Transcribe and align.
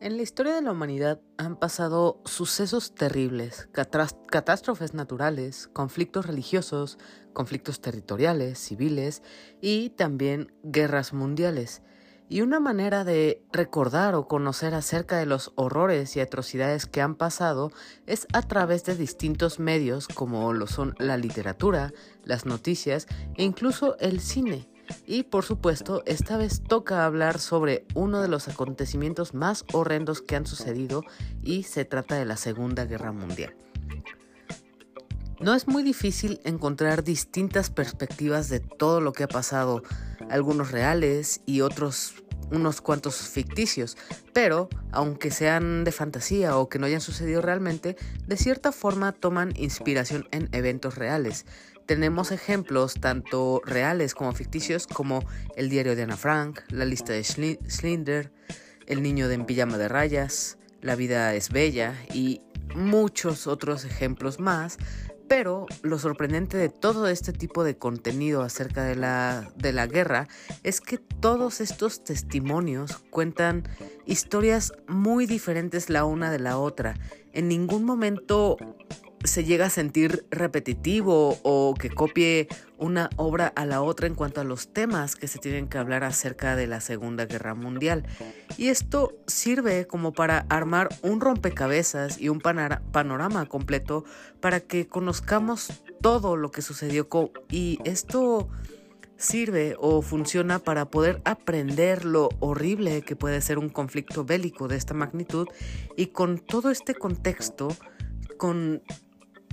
En 0.00 0.16
la 0.16 0.22
historia 0.24 0.56
de 0.56 0.62
la 0.62 0.72
humanidad 0.72 1.20
han 1.38 1.54
pasado 1.54 2.20
sucesos 2.24 2.92
terribles, 2.96 3.68
catástrofes 3.70 4.92
naturales, 4.92 5.68
conflictos 5.72 6.26
religiosos, 6.26 6.98
conflictos 7.32 7.80
territoriales, 7.80 8.58
civiles 8.58 9.22
y 9.60 9.90
también 9.90 10.52
guerras 10.64 11.12
mundiales. 11.12 11.82
Y 12.30 12.42
una 12.42 12.60
manera 12.60 13.02
de 13.02 13.42
recordar 13.52 14.14
o 14.14 14.28
conocer 14.28 14.72
acerca 14.72 15.18
de 15.18 15.26
los 15.26 15.50
horrores 15.56 16.14
y 16.14 16.20
atrocidades 16.20 16.86
que 16.86 17.00
han 17.00 17.16
pasado 17.16 17.72
es 18.06 18.28
a 18.32 18.42
través 18.42 18.84
de 18.84 18.94
distintos 18.94 19.58
medios 19.58 20.06
como 20.06 20.52
lo 20.52 20.68
son 20.68 20.94
la 21.00 21.16
literatura, 21.16 21.92
las 22.22 22.46
noticias 22.46 23.08
e 23.36 23.42
incluso 23.42 23.98
el 23.98 24.20
cine. 24.20 24.68
Y 25.06 25.24
por 25.24 25.44
supuesto, 25.44 26.04
esta 26.06 26.36
vez 26.36 26.62
toca 26.62 27.04
hablar 27.04 27.40
sobre 27.40 27.84
uno 27.96 28.22
de 28.22 28.28
los 28.28 28.46
acontecimientos 28.46 29.34
más 29.34 29.64
horrendos 29.72 30.22
que 30.22 30.36
han 30.36 30.46
sucedido 30.46 31.02
y 31.42 31.64
se 31.64 31.84
trata 31.84 32.14
de 32.14 32.26
la 32.26 32.36
Segunda 32.36 32.84
Guerra 32.84 33.10
Mundial. 33.10 33.56
No 35.40 35.54
es 35.54 35.66
muy 35.66 35.82
difícil 35.82 36.38
encontrar 36.44 37.02
distintas 37.02 37.70
perspectivas 37.70 38.50
de 38.50 38.60
todo 38.60 39.00
lo 39.00 39.14
que 39.14 39.24
ha 39.24 39.28
pasado, 39.28 39.82
algunos 40.28 40.70
reales 40.70 41.40
y 41.46 41.62
otros 41.62 42.14
unos 42.50 42.80
cuantos 42.80 43.16
ficticios, 43.16 43.96
pero 44.32 44.68
aunque 44.92 45.30
sean 45.30 45.84
de 45.84 45.92
fantasía 45.92 46.56
o 46.56 46.68
que 46.68 46.78
no 46.78 46.86
hayan 46.86 47.00
sucedido 47.00 47.42
realmente, 47.42 47.96
de 48.26 48.36
cierta 48.36 48.72
forma 48.72 49.12
toman 49.12 49.52
inspiración 49.56 50.28
en 50.30 50.48
eventos 50.52 50.96
reales. 50.96 51.46
Tenemos 51.86 52.30
ejemplos 52.30 52.94
tanto 52.94 53.62
reales 53.64 54.14
como 54.14 54.32
ficticios 54.32 54.86
como 54.86 55.24
el 55.56 55.70
diario 55.70 55.96
de 55.96 56.02
Ana 56.02 56.16
Frank, 56.16 56.60
la 56.68 56.84
lista 56.84 57.12
de 57.12 57.24
Schlinder, 57.24 58.32
el 58.86 59.02
niño 59.02 59.28
de 59.28 59.34
en 59.34 59.46
pijama 59.46 59.78
de 59.78 59.88
rayas, 59.88 60.58
la 60.80 60.96
vida 60.96 61.34
es 61.34 61.50
bella 61.50 61.94
y 62.14 62.42
muchos 62.74 63.46
otros 63.46 63.84
ejemplos 63.84 64.40
más 64.40 64.78
pero 65.30 65.66
lo 65.82 65.96
sorprendente 66.00 66.56
de 66.56 66.70
todo 66.70 67.06
este 67.06 67.32
tipo 67.32 67.62
de 67.62 67.78
contenido 67.78 68.42
acerca 68.42 68.82
de 68.82 68.96
la, 68.96 69.48
de 69.54 69.72
la 69.72 69.86
guerra 69.86 70.26
es 70.64 70.80
que 70.80 70.98
todos 70.98 71.60
estos 71.60 72.02
testimonios 72.02 72.98
cuentan 73.10 73.62
historias 74.06 74.72
muy 74.88 75.26
diferentes 75.26 75.88
la 75.88 76.04
una 76.04 76.32
de 76.32 76.40
la 76.40 76.58
otra. 76.58 76.96
En 77.32 77.46
ningún 77.46 77.84
momento 77.84 78.56
se 79.24 79.44
llega 79.44 79.66
a 79.66 79.70
sentir 79.70 80.24
repetitivo 80.30 81.38
o 81.42 81.74
que 81.74 81.90
copie 81.90 82.48
una 82.78 83.10
obra 83.16 83.52
a 83.54 83.66
la 83.66 83.82
otra 83.82 84.06
en 84.06 84.14
cuanto 84.14 84.40
a 84.40 84.44
los 84.44 84.72
temas 84.72 85.14
que 85.14 85.28
se 85.28 85.38
tienen 85.38 85.68
que 85.68 85.76
hablar 85.76 86.04
acerca 86.04 86.56
de 86.56 86.66
la 86.66 86.80
Segunda 86.80 87.26
Guerra 87.26 87.54
Mundial. 87.54 88.06
Y 88.56 88.68
esto 88.68 89.12
sirve 89.26 89.86
como 89.86 90.12
para 90.12 90.46
armar 90.48 90.88
un 91.02 91.20
rompecabezas 91.20 92.18
y 92.18 92.30
un 92.30 92.40
panorama 92.40 93.46
completo 93.46 94.04
para 94.40 94.60
que 94.60 94.88
conozcamos 94.88 95.82
todo 96.00 96.36
lo 96.36 96.50
que 96.50 96.62
sucedió 96.62 97.08
y 97.50 97.78
esto 97.84 98.48
sirve 99.18 99.76
o 99.78 100.00
funciona 100.00 100.58
para 100.58 100.86
poder 100.86 101.20
aprender 101.26 102.06
lo 102.06 102.30
horrible 102.40 103.02
que 103.02 103.16
puede 103.16 103.42
ser 103.42 103.58
un 103.58 103.68
conflicto 103.68 104.24
bélico 104.24 104.66
de 104.66 104.76
esta 104.76 104.94
magnitud 104.94 105.46
y 105.94 106.06
con 106.06 106.38
todo 106.38 106.70
este 106.70 106.94
contexto 106.94 107.68
con 108.38 108.82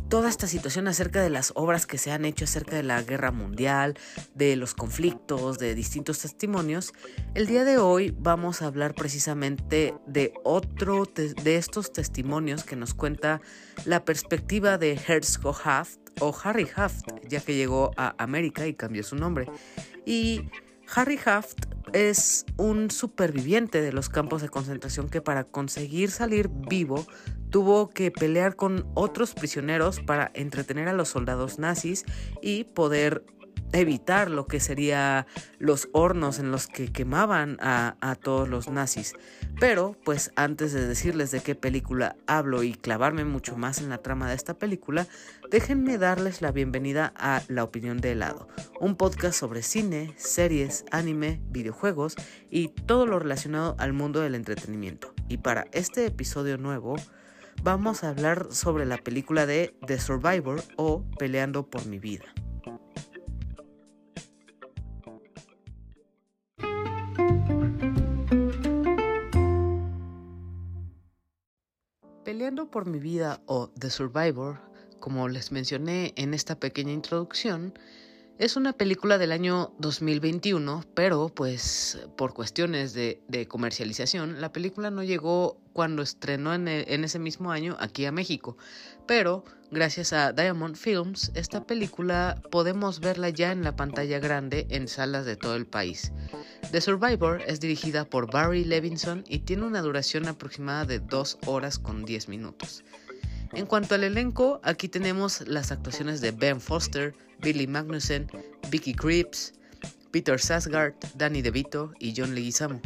toda 0.10 0.30
esta 0.30 0.48
situación 0.48 0.88
acerca 0.88 1.22
de 1.22 1.30
las 1.30 1.52
obras 1.56 1.86
que 1.86 1.98
se 1.98 2.12
han 2.12 2.26
hecho 2.26 2.46
acerca 2.46 2.76
de 2.76 2.84
la 2.84 3.02
guerra 3.02 3.32
mundial, 3.32 3.98
de 4.36 4.56
los 4.56 4.74
conflictos, 4.74 5.60
de 5.60 5.76
distintos 5.76 6.20
testimonios, 6.20 6.94
el 7.34 7.48
día 7.48 7.64
de 7.64 7.78
hoy 7.78 8.16
vamos 8.18 8.62
a 8.62 8.68
hablar 8.68 8.96
precisamente 8.96 9.94
de 10.06 10.34
otro 10.44 11.06
de 11.06 11.56
estos 11.58 11.92
testimonios 11.92 12.64
que 12.64 12.76
nos 12.76 12.94
cuenta 12.94 13.42
la 13.86 14.06
perspectiva 14.06 14.78
de 14.78 14.94
Herzog 14.94 15.56
Haft 15.64 16.00
o 16.20 16.36
Harry 16.44 16.68
Haft, 16.76 17.08
ya 17.28 17.42
que 17.42 17.56
llegó 17.56 17.92
a 17.98 18.16
América 18.18 18.66
y 18.68 18.74
cambió 18.74 19.04
su 19.04 19.16
nombre. 19.16 19.48
Y 20.06 20.50
Harry 20.96 21.20
Haft 21.26 21.66
es 21.94 22.46
un 22.58 22.92
superviviente 22.92 23.82
de 23.82 23.94
los 23.94 24.10
campos 24.10 24.42
de 24.42 24.50
concentración 24.50 25.10
que 25.10 25.22
para 25.22 25.46
conseguir 25.46 26.12
salir 26.12 26.50
vivo 26.50 27.06
tuvo 27.50 27.90
que 27.90 28.12
pelear 28.12 28.56
con 28.56 28.86
otros 28.94 29.34
prisioneros 29.34 30.00
para 30.02 30.32
entretener 30.34 30.88
a 30.88 30.94
los 30.94 31.10
soldados 31.10 31.60
nazis 31.60 32.06
y 32.42 32.66
poder 32.66 33.26
evitar 33.74 34.30
lo 34.32 34.48
que 34.48 34.60
sería 34.60 35.28
los 35.60 35.90
hornos 35.92 36.40
en 36.40 36.52
los 36.52 36.68
que 36.68 36.92
quemaban 36.92 37.58
a, 37.60 37.98
a, 38.02 38.16
todos 38.16 38.48
los 38.48 38.70
nazis. 38.70 39.14
Pero, 39.60 39.96
pues 40.04 40.32
antes 40.36 40.74
de 40.74 40.88
decirles 40.88 41.32
de 41.32 41.42
qué 41.42 41.56
película 41.56 42.16
hablo 42.28 42.64
y 42.64 42.74
clavarme 42.74 43.26
mucho 43.26 43.58
más 43.58 43.80
en 43.80 43.90
la 43.90 43.98
trama 44.00 44.30
de 44.30 44.36
esta 44.36 44.54
película, 44.54 45.08
déjenme 45.50 45.98
darles 45.98 46.42
la 46.42 46.52
bienvenida 46.52 47.14
a 47.18 47.42
La 47.48 47.64
Opinión 47.64 47.98
de 47.98 48.12
Helado, 48.12 48.48
un 48.80 48.96
podcast 48.96 49.40
sobre 49.40 49.64
cine, 49.64 50.14
series, 50.18 50.86
anime, 50.92 51.42
videojuegos 51.50 52.16
y 52.50 52.70
todo 52.70 53.06
lo 53.06 53.20
relacionado 53.20 53.76
al 53.80 53.94
mundo 53.94 54.22
del 54.22 54.36
entretenimiento. 54.36 55.14
Y 55.28 55.38
para 55.38 55.68
este 55.72 56.06
episodio 56.06 56.58
nuevo, 56.58 56.96
vamos 57.64 58.04
a 58.04 58.10
hablar 58.10 58.48
sobre 58.52 58.86
la 58.86 58.98
película 58.98 59.46
de 59.46 59.76
The 59.86 60.00
Survivor 60.00 60.64
o 60.78 61.04
Peleando 61.18 61.70
por 61.70 61.86
mi 61.86 62.00
vida. 62.00 62.26
Peleando 72.38 72.70
por 72.70 72.86
mi 72.86 73.00
vida 73.00 73.42
o 73.48 73.68
The 73.80 73.90
Survivor, 73.90 74.60
como 75.00 75.28
les 75.28 75.52
mencioné 75.52 76.14
en 76.18 76.36
esta 76.36 76.60
pequeña 76.60 76.94
introducción, 76.94 77.74
es 78.40 78.56
una 78.56 78.74
película 78.74 79.18
del 79.18 79.32
año 79.32 79.74
2021, 79.80 80.84
pero 80.94 81.30
pues 81.30 82.00
por 82.16 82.34
cuestiones 82.34 82.94
de, 82.94 83.48
comercialización, 83.48 84.40
la 84.42 84.52
película 84.52 84.92
no 84.92 85.04
llegó 85.04 85.60
cuando 85.74 86.04
estrenó 86.04 86.54
en, 86.54 86.68
en, 86.68 87.04
ese 87.04 87.18
mismo 87.18 87.52
año 87.52 87.76
aquí 87.80 88.06
a 88.06 88.12
México. 88.12 88.58
Pero 89.08 89.44
gracias 89.72 90.14
a 90.14 90.34
Diamond 90.34 90.76
Films, 90.76 91.32
esta 91.34 91.66
película 91.66 92.42
podemos 92.52 93.00
verla 93.00 93.30
ya 93.30 93.52
en 93.52 93.64
la 93.64 93.76
pantalla 93.76 94.20
grande 94.20 94.68
en 94.70 94.88
salas 94.88 95.26
de 95.26 95.36
todo 95.36 95.56
el 95.56 95.66
país. 95.66 96.12
The 96.72 96.82
Survivor 96.82 97.42
es 97.48 97.60
dirigida 97.60 98.06
por 98.06 98.32
Barry 98.32 98.66
Levinson 98.66 99.24
y 99.28 99.40
tiene 99.40 99.66
una 99.66 99.82
duración 99.82 100.28
aproximada 100.28 100.86
de 100.86 101.00
2 101.00 101.40
horas 101.48 101.80
con 101.80 102.06
10 102.06 102.30
minutos. 102.30 102.84
En 103.54 103.66
cuanto 103.66 103.96
al 103.96 104.04
elenco, 104.04 104.60
aquí 104.64 104.88
tenemos 104.88 105.48
las 105.48 105.72
actuaciones 105.72 106.22
de 106.22 106.32
Ben 106.32 106.60
Foster, 106.60 107.14
Billy 107.42 107.68
Magnussen, 107.68 108.30
Vicky 108.70 108.94
Creeps, 108.94 109.54
Peter 110.12 110.40
Sasgard, 110.40 110.94
Danny 111.16 111.42
DeVito 111.42 111.94
y 112.00 112.14
John 112.16 112.34
Leguizamo. 112.34 112.82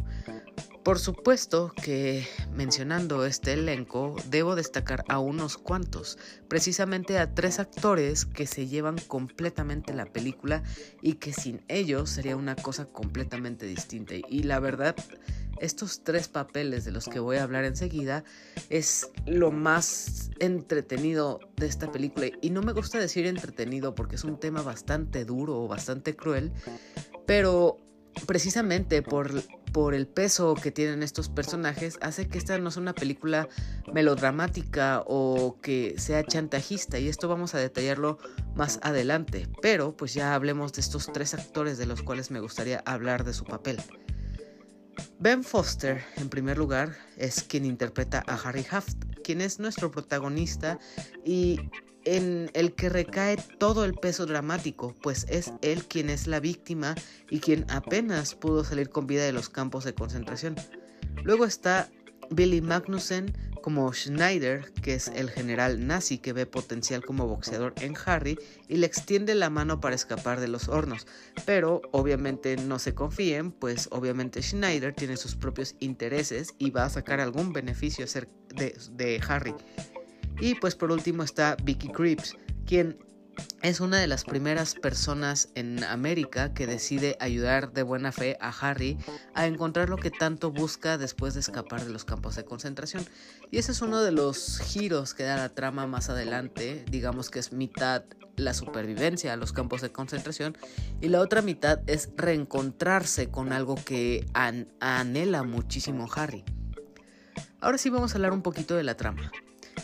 Por 0.84 0.98
supuesto 0.98 1.72
que 1.84 2.28
mencionando 2.54 3.26
este 3.26 3.54
elenco 3.54 4.16
debo 4.30 4.56
destacar 4.56 5.04
a 5.10 5.20
unos 5.20 5.58
cuantos, 5.58 6.18
precisamente 6.48 7.20
a 7.20 7.36
tres 7.36 7.60
actores 7.60 8.26
que 8.26 8.48
se 8.48 8.68
llevan 8.68 8.98
completamente 8.98 9.94
la 9.94 10.06
película 10.06 10.64
y 11.02 11.14
que 11.14 11.34
sin 11.34 11.64
ellos 11.68 12.10
sería 12.10 12.36
una 12.36 12.56
cosa 12.56 12.86
completamente 12.86 13.68
distinta. 13.68 14.16
Y 14.28 14.44
la 14.44 14.60
verdad 14.60 14.96
estos 15.62 16.04
tres 16.04 16.28
papeles 16.28 16.86
de 16.86 16.92
los 16.92 17.08
que 17.08 17.20
voy 17.20 17.38
a 17.38 17.44
hablar 17.44 17.66
enseguida 17.66 18.24
es 18.70 19.12
lo 19.28 19.52
más 19.52 20.32
entretenido 20.40 21.40
de 21.58 21.68
esta 21.68 21.92
película. 21.92 22.28
Y 22.42 22.50
no 22.50 22.64
me 22.64 22.74
gusta 22.74 22.98
decir 22.98 23.28
entretenido 23.28 23.94
porque 23.94 24.16
es 24.16 24.24
un 24.24 24.40
tema 24.40 24.64
bastante 24.64 25.24
duro 25.24 25.62
o 25.62 25.68
bastante 25.68 26.16
cruel, 26.16 26.52
pero 27.28 27.78
precisamente 28.26 29.02
por, 29.02 29.44
por 29.72 29.94
el 29.94 30.08
peso 30.08 30.56
que 30.56 30.72
tienen 30.72 31.04
estos 31.04 31.30
personajes 31.30 31.98
hace 32.02 32.28
que 32.28 32.38
esta 32.38 32.58
no 32.58 32.72
sea 32.72 32.82
una 32.82 32.94
película 32.94 33.48
melodramática 33.94 35.04
o 35.06 35.58
que 35.62 35.96
sea 35.98 36.24
chantajista 36.24 37.00
y 37.00 37.08
esto 37.08 37.28
vamos 37.28 37.56
a 37.56 37.60
detallarlo 37.60 38.18
más 38.56 38.80
adelante 38.84 39.48
pero 39.62 39.96
pues 39.96 40.14
ya 40.14 40.36
hablemos 40.36 40.74
de 40.74 40.82
estos 40.82 41.12
tres 41.14 41.34
actores 41.34 41.78
de 41.78 41.86
los 41.86 42.02
cuales 42.02 42.32
me 42.32 42.40
gustaría 42.40 42.84
hablar 42.86 43.24
de 43.24 43.34
su 43.34 43.46
papel. 43.46 43.78
Ben 45.20 45.44
Foster, 45.44 46.04
en 46.18 46.30
primer 46.30 46.58
lugar, 46.58 46.96
es 47.16 47.44
quien 47.44 47.66
interpreta 47.66 48.24
a 48.28 48.36
Harry 48.36 48.66
Haft, 48.70 48.98
quien 49.24 49.42
es 49.42 49.60
nuestro 49.60 49.92
protagonista 49.92 50.80
y 51.24 51.60
en 52.06 52.50
el 52.54 52.74
que 52.74 52.90
recae 52.90 53.38
todo 53.60 53.86
el 53.86 53.94
peso 53.94 54.26
dramático, 54.26 54.96
pues 55.02 55.26
es 55.30 55.54
él 55.62 55.86
quien 55.86 56.10
es 56.10 56.28
la 56.28 56.40
víctima 56.40 56.96
y 57.30 57.40
quien 57.40 57.66
apenas 57.70 58.36
pudo 58.36 58.64
salir 58.64 58.90
con 58.90 59.08
vida 59.08 59.24
de 59.24 59.34
los 59.34 59.50
campos 59.50 59.84
de 59.84 59.94
concentración. 59.94 60.56
Luego 61.24 61.46
está 61.46 61.90
Billy 62.30 62.62
Magnussen, 62.62 63.34
como 63.62 63.94
Schneider, 63.94 64.72
que 64.82 64.96
es 64.96 65.08
el 65.08 65.30
general 65.30 65.86
nazi 65.86 66.18
que 66.18 66.34
ve 66.34 66.46
potencial 66.46 67.06
como 67.06 67.28
boxeador 67.28 67.74
en 67.82 67.96
Harry 68.06 68.38
y 68.68 68.78
le 68.78 68.88
extiende 68.88 69.36
la 69.36 69.50
mano 69.50 69.80
para 69.80 69.96
escapar 69.96 70.40
de 70.40 70.48
los 70.48 70.68
hornos. 70.68 71.08
Pero 71.46 71.82
obviamente 71.92 72.58
no 72.58 72.80
se 72.80 72.94
confíen, 72.94 73.52
pues 73.52 73.88
obviamente 73.92 74.42
Schneider 74.42 74.94
tiene 74.94 75.18
sus 75.18 75.36
propios 75.36 75.76
intereses 75.80 76.54
y 76.58 76.72
va 76.72 76.86
a 76.86 76.90
sacar 76.90 77.20
algún 77.20 77.54
beneficio 77.54 78.06
de, 78.56 79.22
Harry. 79.28 79.54
Y 80.40 80.56
pues 80.56 80.76
por 80.76 80.92
último 80.92 81.24
está 81.24 81.56
Vicky 81.64 81.90
Creeps, 81.90 82.36
quien 82.66 82.98
es 83.62 83.80
una 83.80 84.00
de 84.00 84.08
las 84.08 84.24
primeras 84.24 84.76
personas 84.76 85.50
en 85.56 85.84
América 85.84 86.54
que 86.54 86.68
decide 86.68 87.16
ayudar 87.20 87.72
de 87.74 87.84
buena 87.84 88.12
fe 88.12 88.38
a 88.42 88.50
Harry 88.50 88.98
a 89.34 89.46
encontrar 89.46 89.90
lo 89.90 89.98
que 89.98 90.12
tanto 90.12 90.52
busca 90.52 90.98
después 90.98 91.34
de 91.36 91.42
escapar 91.42 91.86
de 91.86 91.92
los 91.92 92.06
campos 92.06 92.36
de 92.36 92.44
concentración. 92.44 93.06
Y 93.52 93.58
ese 93.58 93.72
es 93.72 93.82
uno 93.82 94.02
de 94.02 94.12
los 94.12 94.60
giros 94.60 95.14
que 95.14 95.24
da 95.24 95.38
la 95.38 95.50
trama 95.50 95.86
más 95.88 96.10
adelante, 96.10 96.84
digamos 96.90 97.30
que 97.30 97.40
es 97.40 97.52
mitad 97.52 98.04
la 98.38 98.54
supervivencia 98.54 99.34
a 99.34 99.36
los 99.36 99.54
campos 99.54 99.82
de 99.82 99.92
concentración 99.92 100.58
y 101.00 101.10
la 101.10 101.20
otra 101.20 101.42
mitad 101.42 101.82
es 101.86 102.10
reencontrarse 102.16 103.30
con 103.30 103.54
algo 103.54 103.76
que 103.76 104.26
anhela 104.34 105.44
muchísimo 105.44 106.10
Harry. 106.16 106.44
Ahora 107.60 107.78
sí 107.78 107.92
vamos 107.92 108.14
a 108.14 108.16
hablar 108.16 108.32
un 108.32 108.42
poquito 108.42 108.76
de 108.76 108.84
la 108.84 108.98
trama 108.98 109.32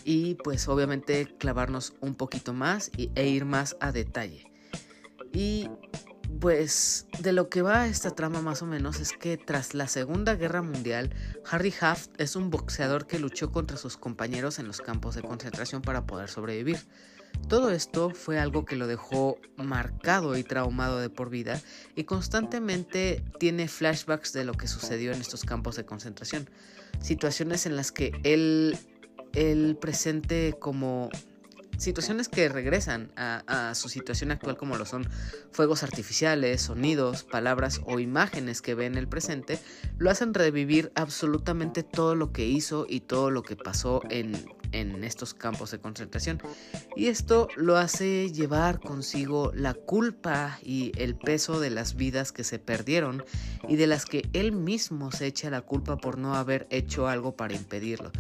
y 0.04 0.36
pues 0.36 0.68
obviamente 0.68 1.36
clavarnos 1.38 1.94
un 2.02 2.16
poquito 2.16 2.54
más 2.54 2.92
e 2.98 3.28
ir 3.28 3.46
más 3.46 3.76
a 3.80 3.92
detalle. 3.92 4.52
Y 5.34 5.70
pues 6.40 7.08
de 7.20 7.32
lo 7.32 7.50
que 7.50 7.62
va 7.62 7.88
esta 7.88 8.12
trama 8.12 8.42
más 8.42 8.62
o 8.62 8.66
menos 8.66 9.00
es 9.00 9.14
que 9.14 9.38
tras 9.38 9.74
la 9.74 9.88
Segunda 9.88 10.36
Guerra 10.36 10.62
Mundial, 10.62 11.14
Harry 11.50 11.74
Haft 11.80 12.10
es 12.20 12.36
un 12.36 12.50
boxeador 12.50 13.08
que 13.08 13.20
luchó 13.20 13.52
contra 13.52 13.78
sus 13.78 13.98
compañeros 13.98 14.60
en 14.60 14.68
los 14.68 14.82
campos 14.82 15.16
de 15.16 15.24
concentración 15.24 15.82
para 15.82 16.06
poder 16.06 16.30
sobrevivir. 16.30 16.78
Todo 17.50 17.72
esto 17.72 18.10
fue 18.10 18.40
algo 18.40 18.66
que 18.66 18.76
lo 18.76 18.88
dejó 18.88 19.40
marcado 19.58 20.38
y 20.38 20.44
traumado 20.44 21.00
de 21.00 21.10
por 21.10 21.30
vida 21.30 21.62
y 21.96 22.04
constantemente 22.04 23.24
tiene 23.40 23.68
flashbacks 23.68 24.34
de 24.34 24.44
lo 24.44 24.54
que 24.54 24.68
sucedió 24.68 25.14
en 25.14 25.22
estos 25.22 25.46
campos 25.46 25.76
de 25.76 25.86
concentración. 25.86 26.50
Situaciones 27.02 27.66
en 27.66 27.76
las 27.76 27.92
que 27.92 28.12
él 28.24 28.78
el 29.38 29.78
presente 29.78 30.56
como 30.60 31.10
situaciones 31.78 32.28
que 32.28 32.50
regresan 32.50 33.12
a, 33.16 33.74
su 33.76 33.88
situación 33.88 34.32
actual 34.32 34.58
como 34.58 34.78
lo 34.78 34.86
son 34.86 35.08
fuegos 35.52 35.84
artificiales, 35.84 36.62
sonidos, 36.62 37.24
palabras 37.24 37.82
o 37.86 38.00
imágenes 38.00 38.62
que 38.62 38.74
ve 38.74 38.88
en 38.88 38.98
el 38.98 39.08
presente, 39.08 39.60
lo 40.00 40.10
hacen 40.10 40.34
revivir 40.34 40.92
absolutamente 40.96 41.84
todo 41.84 42.16
lo 42.16 42.32
que 42.32 42.48
hizo 42.48 42.88
y 42.90 43.02
todo 43.02 43.30
lo 43.30 43.44
que 43.44 43.56
pasó 43.56 44.02
en, 44.10 44.34
en 44.72 45.04
estos 45.04 45.36
campos 45.36 45.70
de 45.70 45.80
concentración. 45.80 46.42
Y 46.96 47.08
esto 47.08 47.48
lo 47.56 47.78
hace 47.78 48.32
llevar 48.32 48.80
consigo 48.80 49.52
la 49.54 49.76
culpa 49.76 50.60
y 50.64 50.92
el 50.98 51.16
peso 51.16 51.60
de 51.60 51.70
las 51.70 51.96
vidas 51.96 52.32
que 52.32 52.44
se 52.44 52.58
perdieron 52.58 53.24
y 53.68 53.76
de 53.76 53.88
las 53.88 54.06
que 54.06 54.28
él 54.34 54.52
mismo 54.52 55.12
se 55.12 55.28
echa 55.28 55.52
la 55.52 55.62
culpa 55.62 55.98
por 55.98 56.18
no 56.18 56.36
haber 56.36 56.66
hecho 56.72 57.08
algo 57.08 57.36
para 57.36 57.54
impedirlo. 57.54 58.12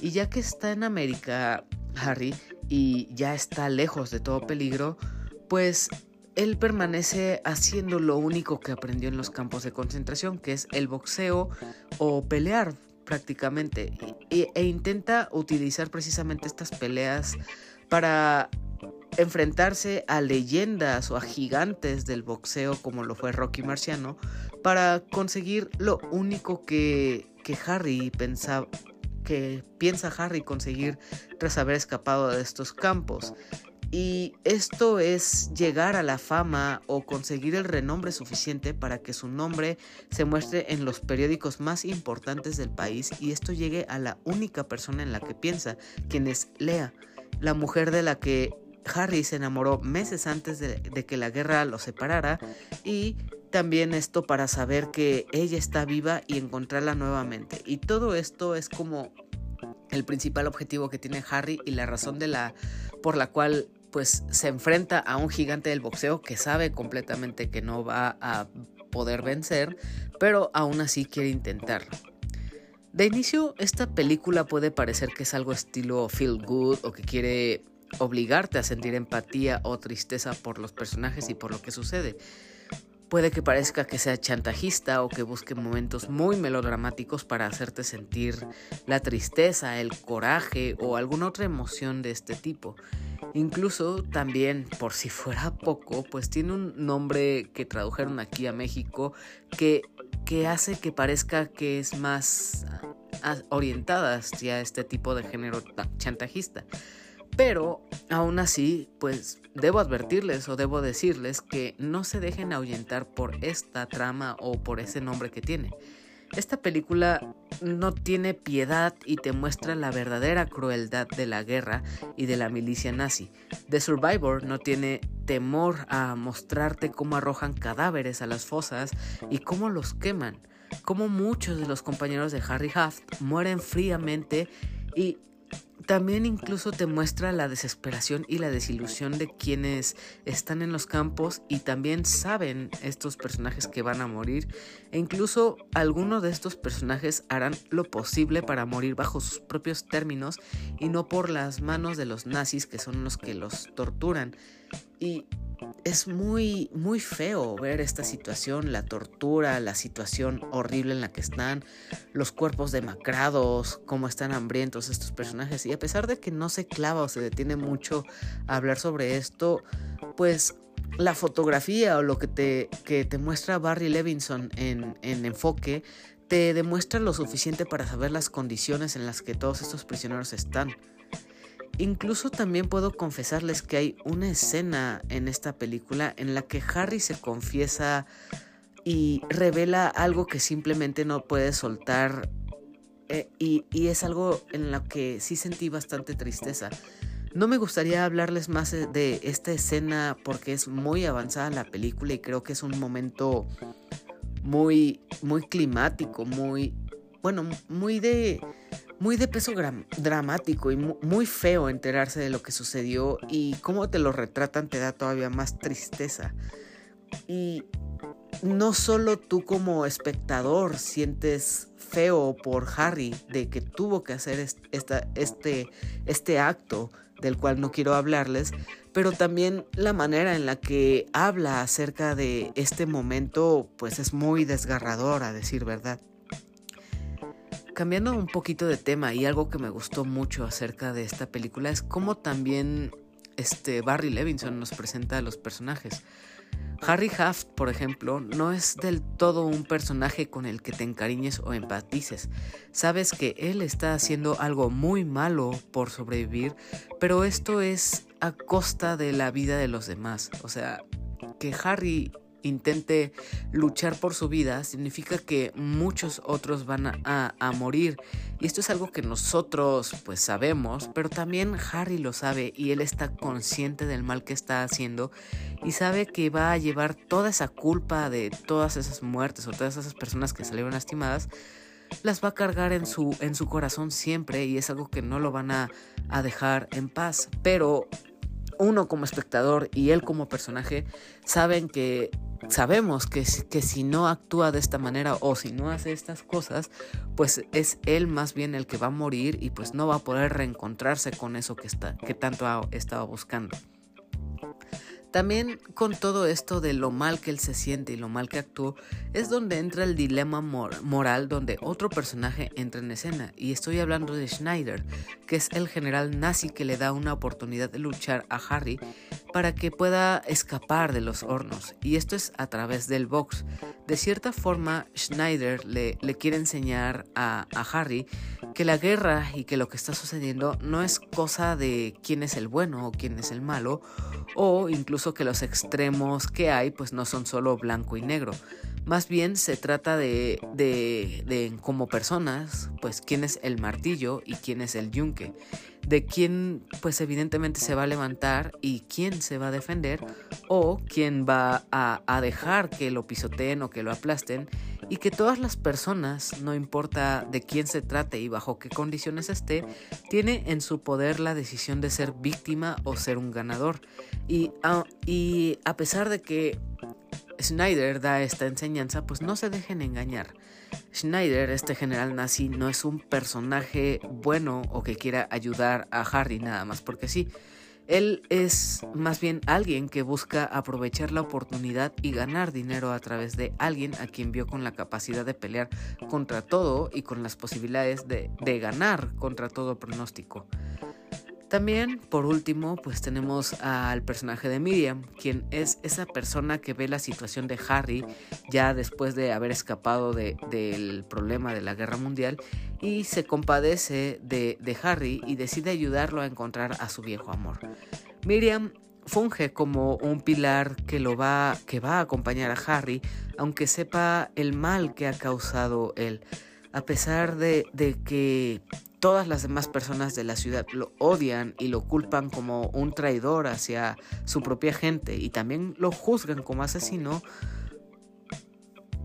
Y 0.00 0.10
ya 0.10 0.28
que 0.28 0.40
está 0.40 0.72
en 0.72 0.84
América, 0.84 1.64
Harry, 1.96 2.34
y 2.68 3.08
ya 3.14 3.34
está 3.34 3.68
lejos 3.68 4.10
de 4.10 4.20
todo 4.20 4.46
peligro, 4.46 4.98
pues 5.48 5.88
él 6.34 6.58
permanece 6.58 7.40
haciendo 7.44 7.98
lo 7.98 8.18
único 8.18 8.60
que 8.60 8.72
aprendió 8.72 9.08
en 9.08 9.16
los 9.16 9.30
campos 9.30 9.62
de 9.62 9.72
concentración, 9.72 10.38
que 10.38 10.52
es 10.52 10.68
el 10.72 10.86
boxeo 10.86 11.48
o 11.98 12.24
pelear 12.28 12.74
prácticamente. 13.04 13.96
E, 14.30 14.50
e 14.54 14.64
intenta 14.64 15.28
utilizar 15.32 15.90
precisamente 15.90 16.46
estas 16.46 16.70
peleas 16.70 17.36
para 17.88 18.50
enfrentarse 19.16 20.04
a 20.08 20.20
leyendas 20.20 21.10
o 21.10 21.16
a 21.16 21.22
gigantes 21.22 22.04
del 22.04 22.22
boxeo 22.22 22.76
como 22.82 23.02
lo 23.02 23.14
fue 23.14 23.32
Rocky 23.32 23.62
Marciano 23.62 24.18
para 24.62 25.02
conseguir 25.10 25.70
lo 25.78 25.98
único 26.10 26.66
que, 26.66 27.30
que 27.42 27.56
Harry 27.66 28.10
pensaba, 28.10 28.68
que 29.26 29.64
piensa 29.76 30.08
Harry 30.16 30.40
conseguir 30.40 30.98
tras 31.38 31.58
haber 31.58 31.74
escapado 31.76 32.28
de 32.28 32.40
estos 32.40 32.72
campos. 32.72 33.34
Y 33.90 34.34
esto 34.44 34.98
es 34.98 35.52
llegar 35.52 35.96
a 35.96 36.02
la 36.02 36.18
fama 36.18 36.80
o 36.86 37.04
conseguir 37.04 37.54
el 37.54 37.64
renombre 37.64 38.12
suficiente 38.12 38.72
para 38.72 38.98
que 38.98 39.12
su 39.12 39.28
nombre 39.28 39.78
se 40.10 40.24
muestre 40.24 40.66
en 40.68 40.84
los 40.84 41.00
periódicos 41.00 41.60
más 41.60 41.84
importantes 41.84 42.56
del 42.56 42.70
país 42.70 43.10
y 43.20 43.32
esto 43.32 43.52
llegue 43.52 43.84
a 43.88 43.98
la 43.98 44.18
única 44.24 44.66
persona 44.68 45.02
en 45.02 45.12
la 45.12 45.20
que 45.20 45.34
piensa, 45.34 45.76
quien 46.08 46.26
es 46.26 46.48
Lea, 46.58 46.92
la 47.40 47.54
mujer 47.54 47.90
de 47.90 48.02
la 48.02 48.18
que 48.18 48.50
Harry 48.92 49.24
se 49.24 49.36
enamoró 49.36 49.80
meses 49.80 50.26
antes 50.26 50.58
de, 50.58 50.76
de 50.78 51.06
que 51.06 51.16
la 51.16 51.30
guerra 51.30 51.64
los 51.64 51.82
separara 51.82 52.38
y 52.84 53.16
también 53.56 53.94
esto 53.94 54.26
para 54.26 54.48
saber 54.48 54.90
que 54.90 55.24
ella 55.32 55.56
está 55.56 55.86
viva 55.86 56.20
y 56.26 56.36
encontrarla 56.36 56.94
nuevamente. 56.94 57.62
Y 57.64 57.78
todo 57.78 58.14
esto 58.14 58.54
es 58.54 58.68
como 58.68 59.14
el 59.90 60.04
principal 60.04 60.46
objetivo 60.46 60.90
que 60.90 60.98
tiene 60.98 61.24
Harry 61.30 61.58
y 61.64 61.70
la 61.70 61.86
razón 61.86 62.18
de 62.18 62.28
la 62.28 62.52
por 63.02 63.16
la 63.16 63.28
cual 63.28 63.70
pues 63.90 64.24
se 64.30 64.48
enfrenta 64.48 64.98
a 64.98 65.16
un 65.16 65.30
gigante 65.30 65.70
del 65.70 65.80
boxeo 65.80 66.20
que 66.20 66.36
sabe 66.36 66.70
completamente 66.70 67.48
que 67.48 67.62
no 67.62 67.82
va 67.82 68.18
a 68.20 68.46
poder 68.90 69.22
vencer, 69.22 69.78
pero 70.20 70.50
aún 70.52 70.82
así 70.82 71.06
quiere 71.06 71.30
intentarlo. 71.30 71.96
De 72.92 73.06
inicio, 73.06 73.54
esta 73.56 73.86
película 73.86 74.44
puede 74.44 74.70
parecer 74.70 75.08
que 75.16 75.22
es 75.22 75.32
algo 75.32 75.52
estilo 75.52 76.10
feel 76.10 76.44
good 76.44 76.80
o 76.82 76.92
que 76.92 77.04
quiere 77.04 77.64
obligarte 78.00 78.58
a 78.58 78.62
sentir 78.62 78.94
empatía 78.94 79.62
o 79.62 79.78
tristeza 79.78 80.34
por 80.34 80.58
los 80.58 80.74
personajes 80.74 81.30
y 81.30 81.34
por 81.34 81.52
lo 81.52 81.62
que 81.62 81.70
sucede. 81.70 82.18
Puede 83.08 83.30
que 83.30 83.40
parezca 83.40 83.86
que 83.86 83.98
sea 83.98 84.16
chantajista 84.16 85.02
o 85.02 85.08
que 85.08 85.22
busque 85.22 85.54
momentos 85.54 86.08
muy 86.08 86.36
melodramáticos 86.36 87.24
para 87.24 87.46
hacerte 87.46 87.84
sentir 87.84 88.46
la 88.86 88.98
tristeza, 88.98 89.80
el 89.80 89.96
coraje 89.96 90.76
o 90.80 90.96
alguna 90.96 91.28
otra 91.28 91.44
emoción 91.44 92.02
de 92.02 92.10
este 92.10 92.34
tipo. 92.34 92.74
Incluso 93.32 94.02
también, 94.02 94.66
por 94.80 94.92
si 94.92 95.08
fuera 95.08 95.54
poco, 95.54 96.02
pues 96.02 96.30
tiene 96.30 96.52
un 96.52 96.74
nombre 96.84 97.50
que 97.54 97.64
tradujeron 97.64 98.18
aquí 98.18 98.48
a 98.48 98.52
México 98.52 99.12
que, 99.56 99.82
que 100.24 100.48
hace 100.48 100.76
que 100.76 100.90
parezca 100.90 101.46
que 101.46 101.78
es 101.78 101.96
más 101.96 102.66
ah, 103.22 103.36
orientada 103.50 104.16
hacia 104.16 104.60
este 104.60 104.82
tipo 104.82 105.14
de 105.14 105.22
género 105.22 105.62
chantajista. 105.98 106.64
Pero 107.36 107.82
aún 108.10 108.38
así, 108.38 108.88
pues 108.98 109.40
debo 109.54 109.78
advertirles 109.78 110.48
o 110.48 110.56
debo 110.56 110.80
decirles 110.80 111.42
que 111.42 111.74
no 111.78 112.04
se 112.04 112.20
dejen 112.20 112.52
ahuyentar 112.52 113.06
por 113.06 113.44
esta 113.44 113.86
trama 113.86 114.36
o 114.40 114.62
por 114.62 114.80
ese 114.80 115.00
nombre 115.00 115.30
que 115.30 115.40
tiene. 115.40 115.70
Esta 116.34 116.56
película 116.56 117.34
no 117.62 117.92
tiene 117.92 118.34
piedad 118.34 118.94
y 119.04 119.16
te 119.16 119.32
muestra 119.32 119.74
la 119.74 119.90
verdadera 119.90 120.46
crueldad 120.46 121.06
de 121.06 121.26
la 121.26 121.44
guerra 121.44 121.82
y 122.16 122.26
de 122.26 122.36
la 122.36 122.48
milicia 122.48 122.90
nazi. 122.90 123.30
The 123.68 123.80
Survivor 123.80 124.42
no 124.42 124.58
tiene 124.58 125.00
temor 125.24 125.86
a 125.88 126.16
mostrarte 126.16 126.90
cómo 126.90 127.16
arrojan 127.16 127.52
cadáveres 127.52 128.22
a 128.22 128.26
las 128.26 128.44
fosas 128.44 128.90
y 129.30 129.38
cómo 129.38 129.68
los 129.68 129.94
queman, 129.94 130.38
cómo 130.84 131.08
muchos 131.08 131.60
de 131.60 131.66
los 131.66 131.82
compañeros 131.82 132.32
de 132.32 132.42
Harry 132.46 132.72
Haft 132.74 133.20
mueren 133.20 133.60
fríamente 133.60 134.48
y 134.96 135.18
también 135.86 136.26
incluso 136.26 136.72
te 136.72 136.86
muestra 136.86 137.32
la 137.32 137.48
desesperación 137.48 138.24
y 138.28 138.38
la 138.38 138.50
desilusión 138.50 139.18
de 139.18 139.28
quienes 139.28 139.96
están 140.24 140.60
en 140.62 140.72
los 140.72 140.86
campos 140.86 141.42
y 141.48 141.60
también 141.60 142.04
saben 142.04 142.70
estos 142.82 143.16
personajes 143.16 143.68
que 143.68 143.82
van 143.82 144.00
a 144.00 144.08
morir 144.08 144.48
e 144.90 144.98
incluso 144.98 145.56
algunos 145.74 146.22
de 146.22 146.30
estos 146.30 146.56
personajes 146.56 147.24
harán 147.28 147.54
lo 147.70 147.84
posible 147.84 148.42
para 148.42 148.66
morir 148.66 148.96
bajo 148.96 149.20
sus 149.20 149.38
propios 149.38 149.86
términos 149.86 150.38
y 150.78 150.88
no 150.88 151.08
por 151.08 151.30
las 151.30 151.60
manos 151.60 151.96
de 151.96 152.06
los 152.06 152.26
nazis 152.26 152.66
que 152.66 152.78
son 152.78 153.04
los 153.04 153.16
que 153.16 153.34
los 153.34 153.72
torturan. 153.74 154.36
Y 154.98 155.26
es 155.84 156.08
muy, 156.08 156.70
muy 156.74 157.00
feo 157.00 157.56
ver 157.56 157.80
esta 157.80 158.04
situación, 158.04 158.72
la 158.72 158.84
tortura, 158.84 159.58
la 159.60 159.74
situación 159.74 160.42
horrible 160.52 160.92
en 160.92 161.00
la 161.00 161.12
que 161.12 161.20
están, 161.20 161.64
los 162.12 162.32
cuerpos 162.32 162.72
demacrados, 162.72 163.80
cómo 163.86 164.08
están 164.08 164.32
hambrientos 164.32 164.88
estos 164.88 165.12
personajes. 165.12 165.64
Y 165.66 165.72
a 165.72 165.78
pesar 165.78 166.06
de 166.06 166.18
que 166.18 166.30
no 166.30 166.48
se 166.48 166.66
clava 166.66 167.02
o 167.02 167.08
se 167.08 167.20
detiene 167.20 167.56
mucho 167.56 168.04
a 168.46 168.56
hablar 168.56 168.78
sobre 168.78 169.16
esto, 169.16 169.62
pues 170.16 170.56
la 170.98 171.14
fotografía 171.14 171.98
o 171.98 172.02
lo 172.02 172.18
que 172.18 172.26
te, 172.26 172.68
que 172.84 173.04
te 173.04 173.18
muestra 173.18 173.58
Barry 173.58 173.88
Levinson 173.88 174.50
en, 174.56 174.96
en 175.02 175.24
enfoque 175.24 175.82
te 176.28 176.54
demuestra 176.54 176.98
lo 177.00 177.12
suficiente 177.12 177.66
para 177.66 177.86
saber 177.86 178.10
las 178.10 178.30
condiciones 178.30 178.96
en 178.96 179.06
las 179.06 179.22
que 179.22 179.34
todos 179.34 179.62
estos 179.62 179.84
prisioneros 179.84 180.32
están. 180.32 180.70
Incluso 181.78 182.30
también 182.30 182.68
puedo 182.68 182.96
confesarles 182.96 183.62
que 183.62 183.76
hay 183.76 183.96
una 184.04 184.30
escena 184.30 185.02
en 185.08 185.28
esta 185.28 185.56
película 185.56 186.14
en 186.16 186.34
la 186.34 186.42
que 186.42 186.62
Harry 186.74 187.00
se 187.00 187.14
confiesa 187.20 188.06
y 188.84 189.20
revela 189.28 189.88
algo 189.88 190.26
que 190.26 190.40
simplemente 190.40 191.04
no 191.04 191.24
puede 191.24 191.52
soltar 191.52 192.30
eh, 193.08 193.28
y, 193.38 193.64
y, 193.70 193.88
es 193.88 194.02
algo 194.04 194.40
en 194.52 194.72
lo 194.72 194.82
que 194.84 195.20
sí 195.20 195.36
sentí 195.36 195.68
bastante 195.68 196.14
tristeza. 196.14 196.70
No 197.34 197.46
me 197.46 197.58
gustaría 197.58 198.04
hablarles 198.04 198.48
más 198.48 198.70
de 198.70 199.20
esta 199.22 199.52
escena 199.52 200.16
porque 200.24 200.52
es 200.52 200.68
muy 200.68 201.04
avanzada 201.04 201.50
la 201.50 201.64
película 201.64 202.14
y 202.14 202.18
creo 202.18 202.42
que 202.42 202.54
es 202.54 202.62
un 202.62 202.78
momento 202.80 203.46
muy, 204.42 205.00
muy 205.22 205.42
climático, 205.42 206.24
muy, 206.24 206.72
bueno, 207.22 207.44
muy 207.68 208.00
de, 208.00 208.40
muy 208.98 209.16
de 209.16 209.28
peso 209.28 209.52
dramático 209.98 210.70
y 210.70 210.76
muy 210.76 211.26
feo 211.26 211.68
enterarse 211.68 212.20
de 212.20 212.30
lo 212.30 212.42
que 212.42 212.52
sucedió 212.52 213.18
y 213.28 213.54
cómo 213.56 213.90
te 213.90 213.98
lo 213.98 214.12
retratan 214.12 214.68
te 214.68 214.78
da 214.78 214.92
todavía 214.92 215.30
más 215.30 215.58
tristeza. 215.58 216.34
Y 217.26 217.64
no 218.42 218.72
solo 218.72 219.18
tú 219.18 219.44
como 219.44 219.86
espectador 219.86 220.78
sientes 220.78 221.68
feo 221.76 222.36
por 222.42 222.66
Harry 222.76 223.14
de 223.28 223.48
que 223.48 223.60
tuvo 223.60 224.02
que 224.02 224.12
hacer 224.12 224.38
esta, 224.72 225.06
este, 225.14 225.68
este 226.06 226.38
acto 226.38 226.90
del 227.20 227.36
cual 227.36 227.60
no 227.60 227.70
quiero 227.70 227.94
hablarles, 227.94 228.52
pero 228.92 229.12
también 229.12 229.64
la 229.74 229.92
manera 229.92 230.36
en 230.36 230.46
la 230.46 230.56
que 230.56 231.06
habla 231.12 231.62
acerca 231.62 232.14
de 232.14 232.52
este 232.54 232.86
momento 232.86 233.70
pues 233.76 233.98
es 233.98 234.12
muy 234.12 234.44
desgarrador 234.44 235.22
a 235.22 235.32
decir 235.32 235.64
verdad. 235.64 236.00
Cambiando 237.76 238.12
un 238.12 238.26
poquito 238.26 238.66
de 238.66 238.78
tema 238.78 239.12
y 239.12 239.26
algo 239.26 239.50
que 239.50 239.58
me 239.58 239.68
gustó 239.68 240.06
mucho 240.06 240.44
acerca 240.44 240.94
de 240.94 241.02
esta 241.02 241.26
película 241.26 241.68
es 241.68 241.82
cómo 241.82 242.16
también 242.16 242.90
este 243.36 243.82
Barry 243.82 244.08
Levinson 244.08 244.58
nos 244.58 244.70
presenta 244.70 245.18
a 245.18 245.20
los 245.20 245.36
personajes. 245.36 246.02
Harry 246.80 247.12
Haft, 247.18 247.48
por 247.48 247.68
ejemplo, 247.68 248.20
no 248.20 248.50
es 248.50 248.76
del 248.76 249.02
todo 249.02 249.44
un 249.44 249.64
personaje 249.64 250.30
con 250.30 250.46
el 250.46 250.62
que 250.62 250.72
te 250.72 250.84
encariñes 250.84 251.40
o 251.40 251.52
empatices. 251.52 252.30
Sabes 252.72 253.12
que 253.12 253.34
él 253.36 253.60
está 253.60 253.92
haciendo 253.92 254.40
algo 254.40 254.70
muy 254.70 255.04
malo 255.04 255.50
por 255.70 255.90
sobrevivir, 255.90 256.56
pero 256.98 257.24
esto 257.24 257.60
es 257.60 258.06
a 258.20 258.32
costa 258.32 258.96
de 258.96 259.12
la 259.12 259.30
vida 259.30 259.58
de 259.58 259.68
los 259.68 259.86
demás. 259.86 260.30
O 260.42 260.48
sea, 260.48 260.82
que 261.38 261.54
Harry 261.62 262.10
intente 262.46 263.12
luchar 263.52 263.96
por 263.98 264.14
su 264.14 264.28
vida, 264.28 264.64
significa 264.64 265.18
que 265.18 265.52
muchos 265.54 266.22
otros 266.24 266.66
van 266.66 266.86
a, 267.04 267.52
morir. 267.56 267.96
Y 268.40 268.46
esto 268.46 268.60
es 268.60 268.70
algo 268.70 268.90
que 268.90 269.02
nosotros 269.02 269.94
pues 270.04 270.20
sabemos, 270.20 270.90
pero 270.94 271.08
también 271.08 271.56
Harry 271.72 271.98
lo 271.98 272.12
sabe 272.12 272.52
y 272.54 272.70
él 272.70 272.80
está 272.80 273.08
consciente 273.08 273.86
del 273.86 274.02
mal 274.02 274.24
que 274.24 274.32
está 274.32 274.62
haciendo 274.62 275.10
y 275.64 275.72
sabe 275.72 276.06
que 276.06 276.28
va 276.28 276.52
a 276.52 276.58
llevar 276.58 276.94
toda 276.94 277.30
esa 277.30 277.48
culpa 277.48 278.10
de 278.10 278.30
todas 278.30 278.76
esas 278.76 279.02
muertes 279.02 279.46
o 279.46 279.52
todas 279.52 279.76
esas 279.76 279.94
personas 279.94 280.32
que 280.32 280.44
salieron 280.44 280.72
lastimadas 280.72 281.28
las 282.02 282.22
va 282.22 282.28
a 282.28 282.34
cargar 282.34 282.72
en 282.72 282.84
su, 282.84 283.16
en 283.20 283.34
su 283.34 283.46
corazón 283.46 283.90
siempre 283.90 284.44
y 284.44 284.58
es 284.58 284.70
algo 284.70 284.88
que 284.88 285.02
no 285.02 285.20
lo 285.20 285.32
van 285.32 285.50
a, 285.50 285.70
a 286.08 286.22
dejar 286.22 286.68
en 286.72 286.88
paz. 286.88 287.28
Pero 287.42 287.88
uno 288.58 288.88
como 288.88 289.04
espectador 289.04 289.68
y 289.74 289.90
él 289.90 290.02
como 290.02 290.28
personaje 290.28 290.84
saben 291.24 291.68
que 291.68 292.10
sabemos 292.48 293.06
que, 293.06 293.24
que 293.50 293.62
si 293.62 293.84
no 293.84 294.08
actúa 294.08 294.52
de 294.52 294.58
esta 294.58 294.78
manera 294.78 295.16
o 295.20 295.36
si 295.36 295.52
no 295.52 295.70
hace 295.70 295.92
estas 295.92 296.22
cosas, 296.22 296.70
pues 297.16 297.42
es 297.52 297.78
él 297.86 298.06
más 298.06 298.34
bien 298.34 298.54
el 298.54 298.66
que 298.66 298.76
va 298.76 298.88
a 298.88 298.90
morir 298.90 299.38
y 299.40 299.50
pues 299.50 299.74
no 299.74 299.86
va 299.86 299.96
a 299.96 300.00
poder 300.00 300.34
reencontrarse 300.34 301.10
con 301.10 301.36
eso 301.36 301.56
que, 301.56 301.66
está, 301.66 301.96
que 301.96 302.14
tanto 302.14 302.46
ha 302.46 302.66
estado 302.70 303.06
buscando. 303.06 303.56
También 305.10 305.58
con 305.74 305.94
todo 305.94 306.26
esto 306.26 306.60
de 306.60 306.72
lo 306.72 306.90
mal 306.90 307.20
que 307.20 307.30
él 307.30 307.38
se 307.38 307.54
siente 307.54 307.92
y 307.92 307.96
lo 307.96 308.08
mal 308.08 308.28
que 308.28 308.38
actuó, 308.38 308.76
es 309.14 309.30
donde 309.30 309.58
entra 309.58 309.84
el 309.84 309.96
dilema 309.96 310.40
moral 310.40 311.28
donde 311.28 311.58
otro 311.62 311.88
personaje 311.88 312.50
entra 312.54 312.80
en 312.80 312.90
escena. 312.90 313.32
Y 313.36 313.52
estoy 313.52 313.80
hablando 313.80 314.14
de 314.14 314.28
Schneider, 314.28 314.84
que 315.26 315.36
es 315.36 315.48
el 315.52 315.68
general 315.68 316.20
nazi 316.20 316.50
que 316.50 316.64
le 316.64 316.76
da 316.76 316.92
una 316.92 317.12
oportunidad 317.12 317.70
de 317.70 317.78
luchar 317.78 318.26
a 318.28 318.36
Harry 318.36 318.78
para 319.32 319.54
que 319.54 319.70
pueda 319.70 320.18
escapar 320.26 320.92
de 320.92 321.00
los 321.00 321.22
hornos. 321.22 321.74
Y 321.82 321.96
esto 321.96 322.16
es 322.16 322.32
a 322.36 322.46
través 322.48 322.86
del 322.88 323.06
box. 323.06 323.44
De 323.86 323.96
cierta 323.96 324.32
forma, 324.32 324.86
Schneider 324.96 325.64
le, 325.64 325.96
quiere 326.18 326.36
enseñar 326.36 327.04
a, 327.14 327.46
a 327.54 327.60
Harry 327.60 328.06
que 328.54 328.64
la 328.64 328.78
guerra 328.78 329.30
y 329.34 329.44
que 329.44 329.56
lo 329.56 329.68
que 329.68 329.76
está 329.76 329.94
sucediendo 329.94 330.56
no 330.60 330.82
es 330.82 330.98
cosa 330.98 331.56
de 331.56 331.94
quién 332.02 332.22
es 332.22 332.36
el 332.36 332.48
bueno 332.48 332.86
o 332.86 332.92
quién 332.92 333.18
es 333.18 333.30
el 333.30 333.42
malo, 333.42 333.82
o 334.34 334.68
incluso 334.68 335.05
que 335.14 335.24
los 335.24 335.42
extremos 335.42 336.26
que 336.26 336.50
hay 336.50 336.70
pues 336.70 336.92
no 336.92 337.04
son 337.04 337.26
solo 337.26 337.56
blanco 337.56 337.96
y 337.96 338.02
negro. 338.02 338.32
Más 338.84 339.08
bien 339.08 339.36
se 339.36 339.56
trata 339.56 339.96
de, 339.96 340.40
de, 340.54 341.24
de 341.26 341.52
como 341.60 341.88
personas, 341.88 342.70
pues 342.80 343.00
quién 343.00 343.24
es 343.24 343.40
el 343.42 343.60
martillo 343.60 344.22
y 344.24 344.34
quién 344.34 344.60
es 344.60 344.76
el 344.76 344.92
yunque. 344.92 345.32
De 345.86 346.04
quién 346.04 346.64
pues 346.80 347.00
evidentemente 347.00 347.60
se 347.60 347.74
va 347.74 347.84
a 347.84 347.86
levantar 347.86 348.52
y 348.60 348.80
quién 348.80 349.22
se 349.22 349.38
va 349.38 349.48
a 349.48 349.50
defender 349.50 350.00
o 350.48 350.80
quién 350.88 351.26
va 351.28 351.64
a, 351.72 352.02
a 352.06 352.20
dejar 352.20 352.70
que 352.70 352.90
lo 352.90 353.06
pisoteen 353.06 353.62
o 353.62 353.70
que 353.70 353.82
lo 353.82 353.90
aplasten 353.90 354.48
y 354.88 354.98
que 354.98 355.10
todas 355.10 355.38
las 355.38 355.56
personas, 355.56 356.40
no 356.40 356.54
importa 356.54 357.26
de 357.30 357.40
quién 357.40 357.66
se 357.66 357.82
trate 357.82 358.20
y 358.20 358.28
bajo 358.28 358.58
qué 358.58 358.68
condiciones 358.68 359.28
esté, 359.28 359.64
tiene 360.10 360.44
en 360.46 360.60
su 360.60 360.80
poder 360.82 361.20
la 361.20 361.34
decisión 361.34 361.80
de 361.80 361.90
ser 361.90 362.12
víctima 362.12 362.76
o 362.84 362.96
ser 362.96 363.18
un 363.18 363.30
ganador. 363.30 363.80
Y 364.28 364.52
a, 364.62 364.84
y 365.04 365.58
a 365.64 365.76
pesar 365.76 366.08
de 366.08 366.22
que 366.22 366.58
Schneider 367.40 368.00
da 368.00 368.22
esta 368.22 368.46
enseñanza, 368.46 369.06
pues 369.06 369.22
no 369.22 369.36
se 369.36 369.50
dejen 369.50 369.82
engañar. 369.82 370.34
Schneider, 370.94 371.50
este 371.50 371.74
general 371.74 372.14
nazi, 372.14 372.48
no 372.48 372.68
es 372.68 372.84
un 372.84 373.00
personaje 373.00 374.00
bueno 374.08 374.62
o 374.70 374.82
que 374.82 374.96
quiera 374.96 375.28
ayudar 375.30 375.88
a 375.90 376.02
Harry 376.02 376.38
nada 376.38 376.64
más 376.64 376.80
porque 376.80 377.08
sí. 377.08 377.28
Él 377.86 378.22
es 378.30 378.84
más 378.94 379.20
bien 379.20 379.40
alguien 379.46 379.88
que 379.88 380.02
busca 380.02 380.44
aprovechar 380.44 381.12
la 381.12 381.20
oportunidad 381.20 381.92
y 382.02 382.10
ganar 382.10 382.52
dinero 382.52 382.92
a 382.92 382.98
través 382.98 383.36
de 383.36 383.52
alguien 383.58 383.94
a 384.00 384.08
quien 384.08 384.32
vio 384.32 384.46
con 384.46 384.64
la 384.64 384.72
capacidad 384.72 385.24
de 385.24 385.34
pelear 385.34 385.68
contra 386.08 386.42
todo 386.42 386.90
y 386.92 387.02
con 387.02 387.22
las 387.22 387.36
posibilidades 387.36 388.08
de, 388.08 388.30
ganar 388.58 389.14
contra 389.16 389.48
todo 389.48 389.78
pronóstico. 389.78 390.46
También, 391.48 392.00
por 392.00 392.26
último, 392.26 392.74
pues 392.74 393.00
tenemos 393.00 393.52
al 393.62 394.02
personaje 394.02 394.48
de 394.48 394.58
Miriam, 394.58 395.02
quien 395.20 395.44
es 395.52 395.78
esa 395.84 396.04
persona 396.04 396.58
que 396.58 396.72
ve 396.72 396.88
la 396.88 396.98
situación 396.98 397.46
de 397.46 397.56
Harry 397.68 398.04
ya 398.50 398.74
después 398.74 399.14
de 399.14 399.32
haber 399.32 399.52
escapado 399.52 400.12
del 400.12 401.04
problema 401.08 401.54
de 401.54 401.60
la 401.60 401.74
guerra 401.74 401.98
mundial 401.98 402.36
y 402.80 403.04
se 403.04 403.24
compadece 403.24 404.20
de, 404.22 404.58
de 404.60 404.76
Harry 404.82 405.20
y 405.26 405.36
decide 405.36 405.70
ayudarlo 405.70 406.20
a 406.20 406.26
encontrar 406.26 406.76
a 406.80 406.88
su 406.88 407.02
viejo 407.02 407.32
amor. 407.32 407.58
Miriam 408.26 408.72
funge 409.06 409.52
como 409.52 409.96
un 409.96 410.20
pilar 410.20 410.76
que 410.84 410.98
lo 410.98 411.16
va 411.16 411.56
que 411.66 411.80
va 411.80 411.98
a 411.98 412.00
acompañar 412.00 412.50
a 412.50 412.54
Harry, 412.54 413.00
aunque 413.38 413.66
sepa 413.66 414.30
el 414.34 414.54
mal 414.54 414.94
que 414.94 415.06
ha 415.06 415.12
causado 415.12 415.94
él, 415.96 416.20
a 416.72 416.82
pesar 416.82 417.36
de, 417.36 417.66
de 417.72 417.94
que 418.02 418.60
todas 418.98 419.28
las 419.28 419.42
demás 419.42 419.68
personas 419.68 420.14
de 420.14 420.24
la 420.24 420.36
ciudad 420.36 420.66
lo 420.72 420.92
odian 420.98 421.54
y 421.58 421.68
lo 421.68 421.84
culpan 421.84 422.30
como 422.30 422.68
un 422.68 422.92
traidor 422.92 423.46
hacia 423.46 423.96
su 424.24 424.42
propia 424.42 424.72
gente 424.72 425.16
y 425.16 425.30
también 425.30 425.74
lo 425.78 425.92
juzgan 425.92 426.42
como 426.42 426.64
asesino, 426.64 427.22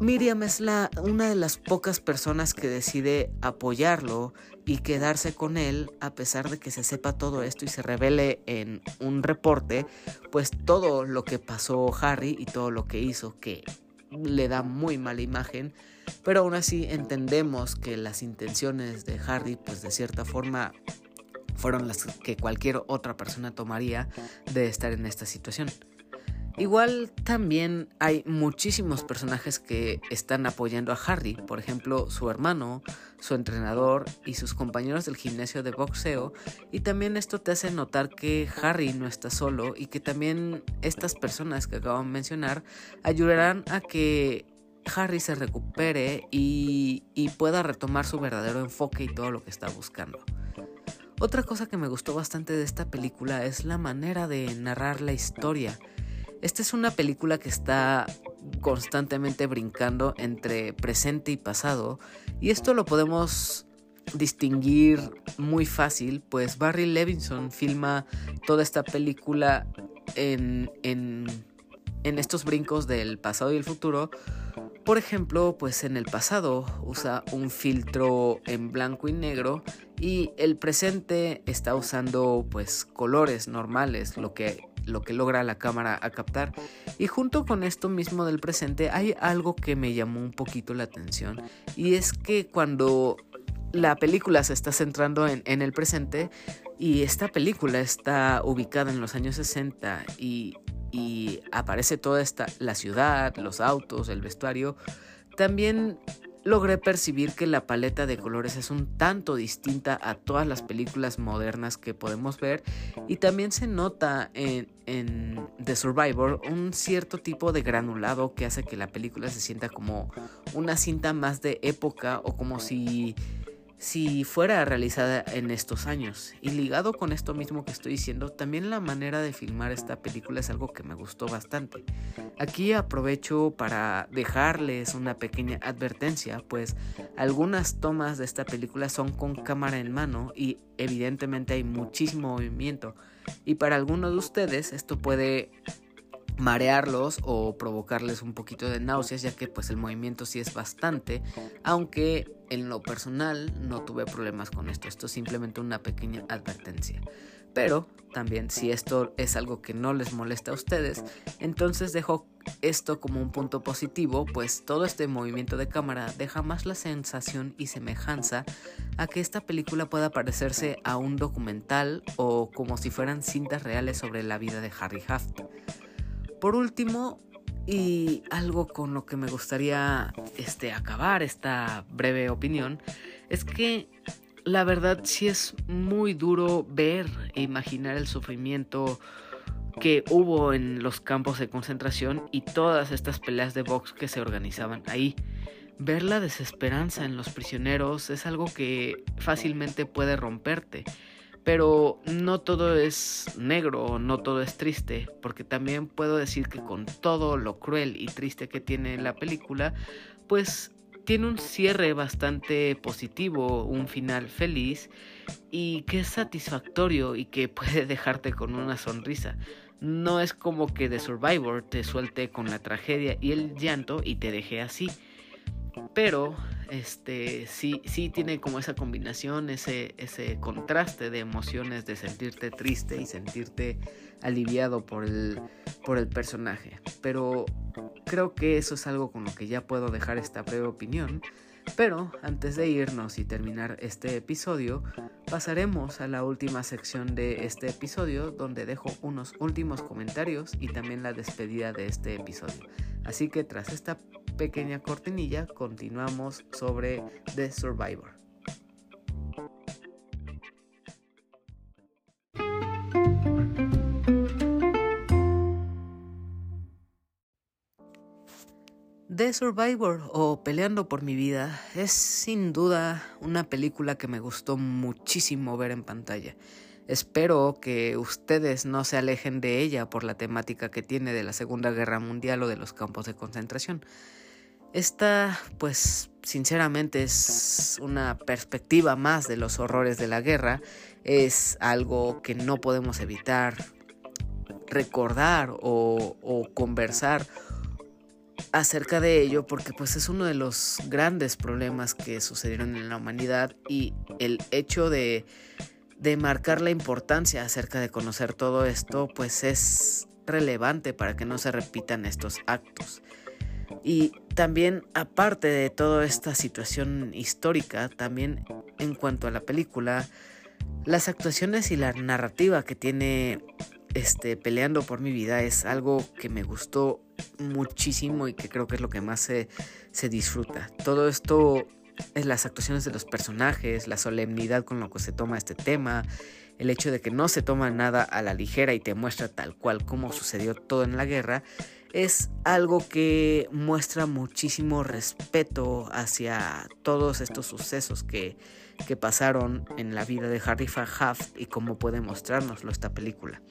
Miriam 0.01 0.43
es 0.43 0.60
la, 0.60 0.89
una 1.01 1.29
de 1.29 1.36
las 1.36 1.58
pocas 1.58 2.00
personas 2.00 2.53
que 2.53 2.67
decide 2.67 3.31
apoyarlo 3.41 4.34
y 4.65 4.79
quedarse 4.79 5.34
con 5.34 5.58
él 5.58 5.91
a 6.01 6.13
pesar 6.13 6.50
de 6.50 6.60
que 6.60 6.72
se 6.72 6.84
sepa 6.84 7.13
todo 7.13 7.43
esto 7.43 7.63
y 7.63 7.70
se 7.70 7.81
revele 7.81 8.41
en 8.48 8.81
un 9.00 9.24
reporte, 9.24 9.86
pues 10.31 10.51
todo 10.65 11.05
lo 11.05 11.24
que 11.24 11.39
pasó 11.39 11.89
Harry 12.01 12.36
y 12.38 12.46
todo 12.46 12.72
lo 12.72 12.88
que 12.88 13.00
hizo 13.00 13.39
que 13.39 13.63
le 14.12 14.48
da 14.48 14.62
muy 14.62 14.98
mala 14.98 15.22
imagen 15.22 15.74
pero 16.24 16.41
aún 16.41 16.53
así 16.53 16.86
entendemos 16.89 17.75
que 17.75 17.98
las 17.98 18.22
intenciones 18.22 19.05
de 19.05 19.20
Harry, 19.25 19.55
pues 19.55 19.81
de 19.81 19.91
cierta 19.91 20.25
forma, 20.25 20.74
fueron 21.55 21.88
las 21.88 22.05
que 22.05 22.38
cualquier 22.38 22.81
otra 22.88 23.17
persona 23.17 23.53
tomaría 23.53 24.10
de 24.53 24.67
estar 24.67 24.91
en 24.91 25.05
esta 25.05 25.25
situación. 25.25 25.70
Igual 26.58 27.12
también 27.24 27.89
hay 28.00 28.24
muchísimos 28.25 29.03
personajes 29.03 29.60
que 29.60 30.01
están 30.10 30.46
apoyando 30.46 30.91
a 30.91 31.00
Harry, 31.08 31.34
por 31.34 31.60
ejemplo 31.60 32.10
su 32.10 32.29
hermano, 32.29 32.84
su 33.20 33.36
entrenador 33.36 34.05
y 34.25 34.34
sus 34.34 34.53
compañeros 34.53 35.05
del 35.05 35.15
gimnasio 35.15 35.63
de 35.63 35.72
boxeo, 35.72 36.34
y 36.72 36.81
también 36.81 37.17
esto 37.17 37.39
te 37.39 37.51
hace 37.51 37.72
notar 37.72 38.10
que 38.10 38.50
Harry 38.62 38.93
no 38.93 39.08
está 39.08 39.29
solo 39.29 39.74
y 39.75 39.88
que 39.88 40.00
también 40.00 40.63
estas 40.81 41.15
personas 41.15 41.67
que 41.67 41.77
acabo 41.77 42.00
de 42.00 42.05
mencionar 42.05 42.63
ayudarán 43.03 43.63
a 43.72 43.79
que 43.81 44.46
Harry 44.96 45.20
se 45.20 45.36
recupere 45.36 46.27
y, 46.31 47.03
pueda 47.38 47.63
retomar 47.63 48.05
su 48.05 48.20
verdadero 48.20 48.60
enfoque 48.60 49.03
y 49.03 49.08
todo 49.08 49.31
lo 49.31 49.43
que 49.43 49.50
está 49.50 49.70
buscando. 49.70 50.20
Otra 51.20 51.43
cosa 51.43 51.67
que 51.67 51.77
me 51.77 51.88
gustó 51.88 52.13
bastante 52.13 52.53
de 52.53 52.63
esta 52.63 52.89
película 52.89 53.46
es 53.46 53.63
la 53.63 53.77
manera 53.77 54.27
de 54.27 54.53
narrar 54.55 55.01
la 55.01 55.13
historia. 55.13 55.77
Esta 56.41 56.63
es 56.63 56.74
una 56.74 56.89
película 56.91 57.38
que 57.38 57.50
está 57.50 58.07
constantemente 58.62 59.45
brincando 59.45 60.15
entre 60.17 60.74
presente 60.74 61.31
y 61.31 61.38
pasado 61.38 62.00
y 62.39 62.50
esto 62.50 62.74
lo 62.74 62.83
podemos 62.83 63.67
distinguir 64.15 65.00
muy 65.38 65.65
fácil, 65.65 66.21
pues 66.21 66.57
Barry 66.57 66.86
Levinson 66.86 67.51
filma 67.51 68.05
toda 68.45 68.63
esta 68.63 68.83
película 68.83 69.67
en, 70.15 70.71
en, 70.83 71.27
estos 72.03 72.43
brincos 72.43 72.88
del 72.88 73.19
pasado 73.19 73.53
y 73.53 73.57
el 73.57 73.63
futuro. 73.63 74.10
Por 74.83 74.98
ejemplo, 74.98 75.55
pues 75.57 75.83
en 75.83 75.95
el 75.95 76.05
pasado 76.05 76.65
usa 76.83 77.24
un 77.31 77.51
filtro 77.51 78.39
en 78.48 78.71
blanco 78.71 79.07
y 79.07 79.13
negro 79.13 79.63
y 80.00 80.31
el 80.38 80.57
presente 80.57 81.43
está 81.45 81.75
usando 81.75 82.45
pues 82.50 82.86
colores 82.86 83.48
normales, 83.48 84.17
lo 84.17 84.33
que 84.33 84.70
lo 84.91 85.01
que 85.01 85.13
logra 85.13 85.43
la 85.43 85.57
cámara 85.57 85.98
a 86.01 86.10
captar. 86.12 86.53
Y 86.98 87.07
junto 87.07 87.45
con 87.45 87.63
esto 87.63 87.89
mismo 87.89 88.25
del 88.25 88.39
presente 88.39 88.89
hay 88.89 89.15
algo 89.19 89.55
que 89.55 89.75
me 89.75 89.93
llamó 89.93 90.19
un 90.19 90.31
poquito 90.31 90.74
la 90.74 90.83
atención 90.83 91.41
y 91.75 91.95
es 91.95 92.13
que 92.13 92.48
cuando 92.48 93.17
la 93.71 93.95
película 93.95 94.43
se 94.43 94.53
está 94.53 94.71
centrando 94.71 95.27
en, 95.27 95.62
el 95.62 95.71
presente 95.71 96.29
y 96.77 97.03
esta 97.03 97.27
película 97.27 97.79
está 97.79 98.41
ubicada 98.43 98.91
en 98.91 99.00
los 99.00 99.15
años 99.15 99.36
60 99.36 100.03
y, 100.17 100.55
y 100.91 101.39
aparece 101.51 101.98
toda 101.98 102.21
esta, 102.21 102.48
la 102.60 102.75
ciudad, 102.75 103.36
los 103.38 103.62
autos, 103.62 104.10
el 104.10 104.21
vestuario, 104.21 104.75
también 105.38 106.00
logré 106.43 106.77
percibir 106.77 107.33
que 107.33 107.45
la 107.45 107.67
paleta 107.67 108.05
de 108.05 108.17
colores 108.17 108.55
es 108.55 108.71
un 108.71 108.98
tanto 108.98 109.36
distinta 109.36 110.00
a 110.01 110.15
todas 110.15 110.48
las 110.48 110.62
películas 110.62 111.19
modernas 111.19 111.77
que 111.77 111.93
podemos 111.93 112.39
ver 112.39 112.63
y 113.07 113.17
también 113.17 113.51
se 113.51 113.67
nota 113.67 114.31
en, 114.33 114.67
en, 114.86 115.48
The 115.63 115.75
Survivor 115.75 116.41
un 116.50 116.74
cierto 116.74 117.17
tipo 117.19 117.51
de 117.51 117.62
granulado 117.62 118.33
que 118.33 118.45
hace 118.45 118.63
que 118.63 118.75
la 118.75 118.88
película 118.88 119.29
se 119.29 119.39
sienta 119.39 119.69
como 119.69 120.12
una 120.53 120.77
cinta 120.77 121.13
más 121.13 121.41
de 121.41 121.60
época 121.62 122.21
o 122.24 122.36
como 122.36 122.60
si 122.60 123.15
si 123.81 124.25
fuera 124.25 124.63
realizada 124.63 125.25
en 125.33 125.50
estos 125.50 125.88
años. 125.88 126.35
Y 126.39 126.51
ligado 126.51 126.93
con 126.93 127.11
esto 127.11 127.33
mismo 127.33 127.65
que 127.65 127.71
estoy 127.71 127.93
diciendo, 127.93 128.29
también 128.29 128.69
la 128.69 128.79
manera 128.79 129.23
de 129.23 129.33
filmar 129.33 129.71
esta 129.71 130.03
película 130.03 130.39
es 130.39 130.51
algo 130.51 130.71
que 130.71 130.83
me 130.83 130.93
gustó 130.93 131.25
bastante. 131.25 131.83
Aquí 132.38 132.73
aprovecho 132.73 133.55
para 133.57 134.07
dejarles 134.11 134.93
una 134.93 135.17
pequeña 135.17 135.59
advertencia, 135.63 136.43
pues 136.47 136.75
algunas 137.17 137.79
tomas 137.79 138.19
de 138.19 138.25
esta 138.25 138.45
película 138.45 138.88
son 138.88 139.11
con 139.13 139.33
cámara 139.33 139.79
en 139.79 139.91
mano 139.91 140.31
y 140.35 140.59
evidentemente 140.77 141.55
hay 141.55 141.63
muchísimo 141.63 142.33
movimiento. 142.33 142.93
Y 143.45 143.55
para 143.55 143.77
algunos 143.77 144.11
de 144.11 144.17
ustedes 144.17 144.73
esto 144.73 145.00
puede 145.00 145.50
marearlos 146.41 147.19
o 147.21 147.55
provocarles 147.55 148.24
un 148.24 148.33
poquito 148.33 148.67
de 148.67 148.79
náuseas 148.79 149.21
ya 149.21 149.31
que 149.31 149.48
pues 149.48 149.69
el 149.69 149.77
movimiento 149.77 150.25
sí 150.25 150.39
es 150.39 150.53
bastante 150.53 151.21
aunque 151.63 152.36
en 152.50 152.67
lo 152.67 152.81
personal 152.81 153.53
no 153.62 153.81
tuve 153.83 154.05
problemas 154.05 154.50
con 154.50 154.67
esto 154.67 154.88
esto 154.88 155.05
es 155.05 155.12
simplemente 155.12 155.62
una 155.62 155.79
pequeña 155.79 156.25
advertencia. 156.27 157.00
Pero 157.53 157.89
también 158.13 158.50
si 158.50 158.71
esto 158.71 159.13
es 159.17 159.36
algo 159.36 159.62
que 159.62 159.74
no 159.74 159.93
les 159.93 160.13
molesta 160.13 160.51
a 160.51 160.53
ustedes 160.55 161.03
entonces 161.39 161.93
dejo 161.93 162.25
esto 162.62 163.00
como 163.00 163.21
un 163.21 163.31
punto 163.31 163.62
positivo 163.62 164.25
pues 164.25 164.65
todo 164.65 164.86
este 164.86 165.07
movimiento 165.07 165.57
de 165.57 165.67
cámara 165.67 166.12
deja 166.17 166.41
más 166.41 166.65
la 166.65 166.74
sensación 166.75 167.53
y 167.60 167.67
semejanza 167.67 168.45
a 168.98 169.05
que 169.05 169.19
esta 169.19 169.41
película 169.41 169.89
pueda 169.89 170.10
parecerse 170.10 170.77
a 170.83 170.98
un 170.98 171.17
documental 171.17 172.03
o 172.15 172.50
como 172.50 172.77
si 172.77 172.89
fueran 172.89 173.21
cintas 173.21 173.62
reales 173.62 173.98
sobre 173.98 174.24
la 174.24 174.39
vida 174.39 174.60
de 174.60 174.71
Harry 174.79 175.03
Haft 175.07 175.41
por 176.41 176.55
último, 176.55 177.21
y 177.67 178.24
algo 178.31 178.67
con 178.67 178.93
lo 178.93 179.05
que 179.05 179.15
me 179.15 179.27
gustaría 179.27 180.12
este, 180.38 180.74
acabar 180.74 181.21
esta 181.24 181.86
breve 181.91 182.29
opinión, 182.29 182.81
es 183.29 183.45
que 183.45 183.88
la 184.43 184.63
verdad 184.63 185.01
sí 185.03 185.27
es 185.27 185.55
muy 185.67 186.15
duro 186.15 186.65
ver 186.67 187.07
e 187.36 187.43
imaginar 187.43 187.95
el 187.95 188.07
sufrimiento 188.07 189.00
que 189.79 190.03
hubo 190.10 190.53
en 190.53 190.81
los 190.83 191.00
campos 191.00 191.39
de 191.39 191.48
concentración 191.48 192.24
y 192.31 192.41
todas 192.41 192.91
estas 192.91 193.19
peleas 193.19 193.54
de 193.54 193.62
box 193.62 193.93
que 193.93 194.08
se 194.08 194.19
organizaban 194.19 194.82
ahí. 194.88 195.15
Ver 195.77 196.01
la 196.01 196.19
desesperanza 196.19 197.06
en 197.06 197.17
los 197.17 197.30
prisioneros 197.30 198.10
es 198.10 198.25
algo 198.25 198.45
que 198.45 199.04
fácilmente 199.17 199.86
puede 199.86 200.15
romperte 200.15 200.84
pero 201.43 201.99
no 202.06 202.41
todo 202.41 202.77
es 202.77 203.36
negro, 203.38 203.97
no 203.99 204.19
todo 204.19 204.41
es 204.41 204.58
triste, 204.58 205.08
porque 205.21 205.43
también 205.43 205.88
puedo 205.88 206.17
decir 206.17 206.47
que 206.47 206.60
con 206.60 206.86
todo 206.86 207.38
lo 207.38 207.60
cruel 207.60 207.95
y 207.99 208.06
triste 208.06 208.47
que 208.47 208.62
tiene 208.62 208.97
la 208.97 209.15
película, 209.15 209.73
pues 210.27 210.71
tiene 211.06 211.27
un 211.27 211.39
cierre 211.39 211.93
bastante 211.93 212.75
positivo, 212.75 213.63
un 213.63 213.88
final 213.88 214.27
feliz 214.27 214.89
y 215.49 215.82
que 215.84 216.01
es 216.01 216.08
satisfactorio 216.08 217.15
y 217.15 217.25
que 217.25 217.49
puede 217.49 217.86
dejarte 217.86 218.34
con 218.34 218.56
una 218.56 218.77
sonrisa. 218.77 219.38
No 219.80 220.19
es 220.19 220.34
como 220.34 220.67
que 220.67 220.89
The 220.89 220.99
Survivor 220.99 221.63
te 221.63 221.84
suelte 221.84 222.30
con 222.30 222.51
la 222.51 222.60
tragedia 222.60 223.17
y 223.19 223.32
el 223.32 223.56
llanto 223.56 224.01
y 224.04 224.17
te 224.17 224.30
deje 224.30 224.62
así. 224.62 224.91
Pero 225.95 226.36
este 226.71 227.47
sí, 227.47 227.81
sí 227.84 228.10
tiene 228.10 228.39
como 228.39 228.57
esa 228.57 228.73
combinación, 228.73 229.49
ese, 229.49 229.93
ese 229.97 230.39
contraste 230.39 231.10
de 231.10 231.19
emociones 231.19 231.86
de 231.86 231.97
sentirte 231.97 232.49
triste 232.49 232.95
y 232.95 233.05
sentirte 233.05 233.77
aliviado 234.21 234.86
por 234.86 235.03
el, 235.03 235.41
por 235.86 235.97
el 235.97 236.07
personaje. 236.07 236.79
Pero 237.01 237.45
creo 238.05 238.34
que 238.34 238.57
eso 238.57 238.75
es 238.75 238.88
algo 238.88 239.12
con 239.12 239.25
lo 239.25 239.36
que 239.36 239.47
ya 239.47 239.67
puedo 239.67 239.89
dejar 239.89 240.17
esta 240.17 240.43
breve 240.43 240.65
opinión. 240.65 241.21
Pero 241.75 242.12
antes 242.23 242.55
de 242.55 242.69
irnos 242.69 243.19
y 243.19 243.25
terminar 243.25 243.77
este 243.81 244.15
episodio, 244.15 244.81
pasaremos 245.29 245.99
a 245.99 246.07
la 246.07 246.23
última 246.23 246.63
sección 246.63 247.15
de 247.15 247.45
este 247.45 247.69
episodio 247.69 248.31
donde 248.31 248.65
dejo 248.65 248.91
unos 249.01 249.34
últimos 249.39 249.84
comentarios 249.84 250.53
y 250.60 250.69
también 250.69 251.03
la 251.03 251.12
despedida 251.12 251.73
de 251.73 251.86
este 251.86 252.15
episodio. 252.15 252.67
Así 253.03 253.29
que 253.29 253.43
tras 253.43 253.73
esta 253.73 253.99
pequeña 254.41 254.80
cortinilla, 254.80 255.45
continuamos 255.45 256.43
sobre 256.51 257.04
The 257.36 257.51
Survivor. 257.51 258.15
The 269.15 269.32
Survivor 269.32 270.01
o 270.12 270.43
Peleando 270.43 270.89
por 270.89 271.04
mi 271.04 271.13
vida 271.13 271.62
es 271.75 271.91
sin 271.91 272.51
duda 272.51 273.04
una 273.19 273.43
película 273.43 273.93
que 273.93 274.08
me 274.08 274.19
gustó 274.19 274.58
muchísimo 274.58 275.56
ver 275.56 275.69
en 275.69 275.84
pantalla. 275.84 276.36
Espero 276.88 277.60
que 277.62 277.95
ustedes 277.95 278.65
no 278.65 278.86
se 278.86 278.97
alejen 278.97 279.39
de 279.39 279.60
ella 279.60 279.88
por 279.88 280.04
la 280.04 280.15
temática 280.15 280.71
que 280.71 280.82
tiene 280.82 281.13
de 281.13 281.21
la 281.21 281.32
Segunda 281.32 281.69
Guerra 281.69 281.99
Mundial 281.99 282.41
o 282.41 282.47
de 282.47 282.58
los 282.58 282.73
campos 282.73 283.06
de 283.06 283.13
concentración. 283.13 283.86
Esta, 284.73 285.39
pues, 285.57 286.10
sinceramente 286.23 287.03
es 287.03 287.77
una 287.81 288.17
perspectiva 288.17 288.95
más 288.95 289.27
de 289.27 289.38
los 289.38 289.60
horrores 289.60 289.97
de 289.97 290.07
la 290.07 290.21
guerra. 290.21 290.62
Es 291.03 291.57
algo 291.60 292.21
que 292.21 292.36
no 292.36 292.57
podemos 292.57 292.99
evitar 292.99 293.55
recordar 294.67 295.53
o, 295.62 296.47
conversar 296.53 297.25
acerca 298.53 298.99
de 298.99 299.21
ello 299.21 299.45
porque 299.45 299.71
pues 299.71 299.95
es 299.95 300.10
uno 300.10 300.25
de 300.25 300.34
los 300.34 300.77
grandes 300.88 301.38
problemas 301.38 301.93
que 301.93 302.19
sucedieron 302.21 302.75
en 302.75 302.89
la 302.89 302.97
humanidad 302.97 303.55
y 303.69 303.93
el 304.19 304.39
hecho 304.51 304.89
de, 304.89 305.25
de 305.97 306.17
marcar 306.17 306.60
la 306.60 306.69
importancia 306.69 307.43
acerca 307.43 307.79
de 307.79 307.89
conocer 307.89 308.34
todo 308.34 308.65
esto 308.65 309.07
pues 309.13 309.43
es 309.43 310.07
relevante 310.25 310.93
para 310.93 311.15
que 311.15 311.25
no 311.25 311.38
se 311.38 311.51
repitan 311.51 312.05
estos 312.05 312.38
actos. 312.45 313.01
Y 313.84 314.13
también, 314.36 314.84
aparte 314.94 315.48
de 315.48 315.70
toda 315.70 316.06
esta 316.06 316.36
situación 316.36 317.12
histórica, 317.13 317.89
también 317.89 318.46
en 318.80 318.96
cuanto 318.96 319.28
a 319.28 319.32
la 319.32 319.41
película, 319.41 320.08
las 320.86 321.08
actuaciones 321.08 321.72
y 321.72 321.78
la 321.78 321.94
narrativa 321.94 322.63
que 322.63 322.76
tiene 322.76 323.44
este 323.94 324.38
peleando 324.38 324.84
por 324.84 325.02
mi 325.02 325.12
vida 325.12 325.41
es 325.41 325.65
algo 325.65 326.04
que 326.15 326.30
me 326.30 326.44
gustó 326.44 327.02
muchísimo 327.39 328.28
y 328.28 328.34
que 328.34 328.50
creo 328.50 328.67
que 328.67 328.76
es 328.76 328.82
lo 328.82 328.89
que 328.89 329.02
más 329.02 329.20
se, 329.20 329.50
se 329.91 330.10
disfruta. 330.10 330.70
Todo 330.84 331.08
esto 331.08 331.67
es 332.15 332.26
las 332.26 332.46
actuaciones 332.46 332.86
de 332.86 332.91
los 332.91 333.06
personajes, 333.06 333.88
la 333.88 333.98
solemnidad 333.98 334.63
con 334.63 334.80
lo 334.80 334.89
que 334.89 335.00
se 335.00 335.12
toma 335.12 335.38
este 335.38 335.56
tema, 335.56 336.04
el 336.58 336.70
hecho 336.70 336.91
de 336.91 337.02
que 337.02 337.12
no 337.12 337.28
se 337.28 337.41
toma 337.41 337.70
nada 337.70 338.04
a 338.04 338.22
la 338.22 338.34
ligera 338.34 338.74
y 338.74 338.80
te 338.80 338.94
muestra 338.94 339.28
tal 339.28 339.56
cual 339.56 339.86
como 339.86 340.12
sucedió 340.12 340.56
todo 340.56 340.84
en 340.84 340.98
la 340.98 341.06
guerra 341.06 341.44
es 341.93 342.30
algo 342.43 342.88
que 342.88 343.47
muestra 343.51 344.06
muchísimo 344.06 344.84
respeto 344.84 345.89
hacia 345.91 346.67
todos 346.82 347.21
estos 347.21 347.45
sucesos 347.45 348.04
que, 348.04 348.38
que 348.88 348.95
pasaron 348.95 349.65
en 349.77 349.95
la 349.95 350.06
vida 350.06 350.27
de 350.27 350.41
Harry 350.45 350.67
Haft 350.99 351.38
y 351.38 351.47
cómo 351.47 351.77
puede 351.77 352.01
mostrárnoslo 352.01 352.71
esta 352.71 352.93
película. 352.93 353.41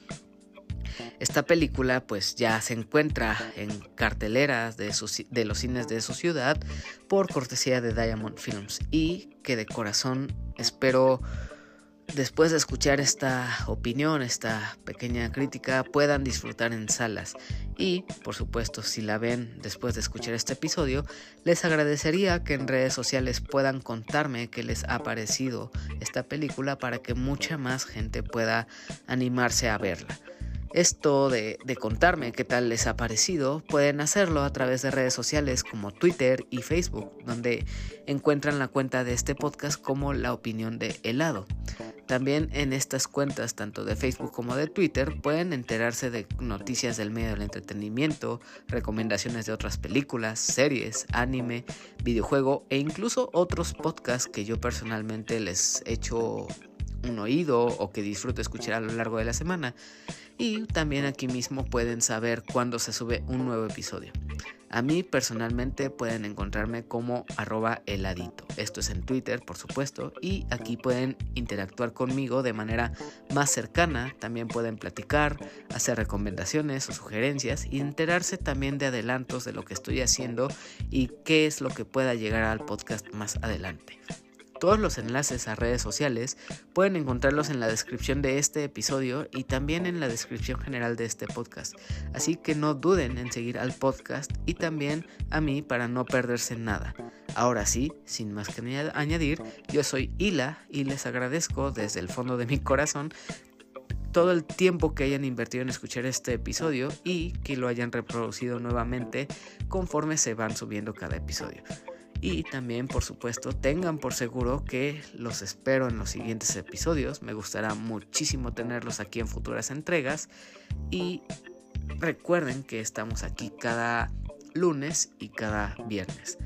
Esta 1.19 1.43
película 1.43 2.05
pues 2.05 2.35
ya 2.35 2.59
se 2.61 2.73
encuentra 2.73 3.37
en 3.55 3.69
carteleras 3.95 4.77
de, 4.77 4.93
de 5.29 5.45
los 5.45 5.59
cines 5.59 5.87
de 5.87 6.01
su 6.01 6.13
ciudad 6.13 6.59
por 7.07 7.31
cortesía 7.31 7.81
de 7.81 7.93
Diamond 7.93 8.37
Films 8.37 8.79
y 8.91 9.29
que 9.43 9.55
de 9.55 9.65
corazón 9.65 10.35
espero 10.57 11.21
después 12.15 12.51
de 12.51 12.57
escuchar 12.57 12.99
esta 12.99 13.47
opinión, 13.67 14.21
esta 14.21 14.77
pequeña 14.85 15.31
crítica, 15.31 15.83
puedan 15.83 16.23
disfrutar 16.23 16.73
en 16.73 16.89
salas. 16.89 17.33
Y, 17.77 18.03
por 18.23 18.35
supuesto, 18.35 18.83
si 18.83 19.01
la 19.01 19.17
ven 19.17 19.59
después 19.61 19.95
de 19.95 20.01
escuchar 20.01 20.33
este 20.33 20.53
episodio, 20.53 21.05
les 21.43 21.65
agradecería 21.65 22.43
que 22.43 22.53
en 22.53 22.67
redes 22.67 22.93
sociales 22.93 23.41
puedan 23.41 23.81
contarme 23.81 24.49
qué 24.49 24.63
les 24.63 24.83
ha 24.85 25.03
parecido 25.03 25.71
esta 25.99 26.23
película 26.23 26.77
para 26.77 26.99
que 26.99 27.13
mucha 27.13 27.57
más 27.57 27.85
gente 27.85 28.23
pueda 28.23 28.67
animarse 29.07 29.69
a 29.69 29.77
verla. 29.77 30.19
Esto 30.73 31.29
de, 31.29 31.57
contarme 31.79 32.31
qué 32.31 32.45
tal 32.45 32.69
les 32.69 32.87
ha 32.87 32.95
parecido, 32.95 33.61
pueden 33.67 33.99
hacerlo 33.99 34.43
a 34.43 34.53
través 34.53 34.81
de 34.81 34.91
redes 34.91 35.13
sociales 35.13 35.63
como 35.63 35.91
Twitter 35.91 36.45
y 36.49 36.61
Facebook, 36.61 37.11
donde 37.25 37.65
encuentran 38.05 38.57
la 38.57 38.69
cuenta 38.69 39.03
de 39.03 39.13
este 39.13 39.35
podcast 39.35 39.81
como 39.81 40.13
La 40.13 40.33
Opinión 40.33 40.79
de 40.79 40.97
Helado. 41.03 41.45
También 42.11 42.49
en 42.51 42.73
estas 42.73 43.07
cuentas, 43.07 43.55
tanto 43.55 43.85
de 43.85 43.95
Facebook 43.95 44.33
como 44.33 44.57
de 44.57 44.67
Twitter, 44.67 45.15
pueden 45.21 45.53
enterarse 45.53 46.09
de 46.09 46.27
noticias 46.41 46.97
del 46.97 47.09
medio 47.09 47.29
del 47.29 47.41
entretenimiento, 47.41 48.41
recomendaciones 48.67 49.45
de 49.45 49.53
otras 49.53 49.77
películas, 49.77 50.37
series, 50.37 51.05
anime, 51.13 51.63
videojuego 52.03 52.65
e 52.69 52.79
incluso 52.79 53.29
otros 53.31 53.73
podcasts 53.73 54.29
que 54.29 54.43
yo 54.43 54.59
personalmente 54.59 55.39
les 55.39 55.83
echo 55.85 56.47
un 57.07 57.17
oído 57.17 57.65
o 57.65 57.93
que 57.93 58.01
disfruto 58.01 58.41
escuchar 58.41 58.73
a 58.73 58.81
lo 58.81 58.91
largo 58.91 59.17
de 59.17 59.23
la 59.23 59.33
semana. 59.33 59.73
Y 60.37 60.65
también 60.65 61.05
aquí 61.05 61.29
mismo 61.29 61.63
pueden 61.63 62.01
saber 62.01 62.43
cuándo 62.43 62.77
se 62.79 62.91
sube 62.91 63.23
un 63.27 63.45
nuevo 63.45 63.67
episodio. 63.67 64.11
A 64.71 64.81
mí 64.81 65.03
personalmente 65.03 65.89
pueden 65.89 66.23
encontrarme 66.23 66.85
como 66.85 67.25
arroba 67.35 67.81
heladito. 67.85 68.45
Esto 68.55 68.79
es 68.79 68.89
en 68.89 69.03
Twitter, 69.03 69.41
por 69.41 69.57
supuesto, 69.57 70.13
y 70.21 70.45
aquí 70.49 70.77
pueden 70.77 71.17
interactuar 71.35 71.91
conmigo 71.91 72.41
de 72.41 72.53
manera 72.53 72.93
más 73.33 73.51
cercana. 73.51 74.15
También 74.19 74.47
pueden 74.47 74.77
platicar, 74.77 75.37
hacer 75.75 75.97
recomendaciones 75.97 76.87
o 76.87 76.93
sugerencias 76.93 77.67
y 77.69 77.81
enterarse 77.81 78.37
también 78.37 78.77
de 78.77 78.85
adelantos 78.85 79.43
de 79.43 79.51
lo 79.51 79.63
que 79.63 79.73
estoy 79.73 79.99
haciendo 79.99 80.47
y 80.89 81.11
qué 81.25 81.47
es 81.47 81.59
lo 81.59 81.69
que 81.69 81.83
pueda 81.83 82.13
llegar 82.13 82.43
al 82.43 82.63
podcast 82.63 83.09
más 83.13 83.35
adelante. 83.41 83.99
Todos 84.61 84.77
los 84.77 84.99
enlaces 84.99 85.47
a 85.47 85.55
redes 85.55 85.81
sociales 85.81 86.37
pueden 86.73 86.95
encontrarlos 86.95 87.49
en 87.49 87.59
la 87.59 87.67
descripción 87.67 88.21
de 88.21 88.37
este 88.37 88.63
episodio 88.63 89.27
y 89.33 89.45
también 89.45 89.87
en 89.87 89.99
la 89.99 90.07
descripción 90.07 90.59
general 90.59 90.95
de 90.95 91.05
este 91.05 91.25
podcast. 91.25 91.73
Así 92.13 92.35
que 92.35 92.53
no 92.53 92.75
duden 92.75 93.17
en 93.17 93.31
seguir 93.31 93.57
al 93.57 93.73
podcast 93.73 94.29
y 94.45 94.53
también 94.53 95.07
a 95.31 95.41
mí 95.41 95.63
para 95.63 95.87
no 95.87 96.05
perderse 96.05 96.55
nada. 96.57 96.93
Ahora 97.33 97.65
sí, 97.65 97.91
sin 98.05 98.33
más 98.33 98.49
que 98.49 98.61
añadir, 98.93 99.41
yo 99.73 99.83
soy 99.83 100.13
Hila 100.19 100.63
y 100.69 100.83
les 100.83 101.07
agradezco 101.07 101.71
desde 101.71 101.99
el 101.99 102.09
fondo 102.09 102.37
de 102.37 102.45
mi 102.45 102.59
corazón 102.59 103.11
todo 104.11 104.31
el 104.31 104.43
tiempo 104.43 104.93
que 104.93 105.05
hayan 105.05 105.25
invertido 105.25 105.63
en 105.63 105.69
escuchar 105.69 106.05
este 106.05 106.33
episodio 106.33 106.89
y 107.03 107.31
que 107.31 107.57
lo 107.57 107.67
hayan 107.67 107.91
reproducido 107.91 108.59
nuevamente 108.59 109.27
conforme 109.69 110.17
se 110.17 110.35
van 110.35 110.55
subiendo 110.55 110.93
cada 110.93 111.17
episodio. 111.17 111.63
Y 112.21 112.43
también, 112.43 112.87
por 112.87 113.03
supuesto, 113.03 113.51
tengan 113.51 113.97
por 113.97 114.13
seguro 114.13 114.63
que 114.63 115.01
los 115.15 115.41
espero 115.41 115.87
en 115.87 115.97
los 115.97 116.11
siguientes 116.11 116.55
episodios. 116.55 117.23
Me 117.23 117.33
gustará 117.33 117.73
muchísimo 117.73 118.53
tenerlos 118.53 118.99
aquí 118.99 119.19
en 119.19 119.27
futuras 119.27 119.71
entregas. 119.71 120.29
Y 120.91 121.23
recuerden 121.99 122.61
que 122.63 122.79
estamos 122.79 123.23
aquí 123.23 123.51
cada 123.59 124.11
lunes 124.53 125.13
y 125.17 125.29
cada 125.29 125.75
viernes. 125.87 126.37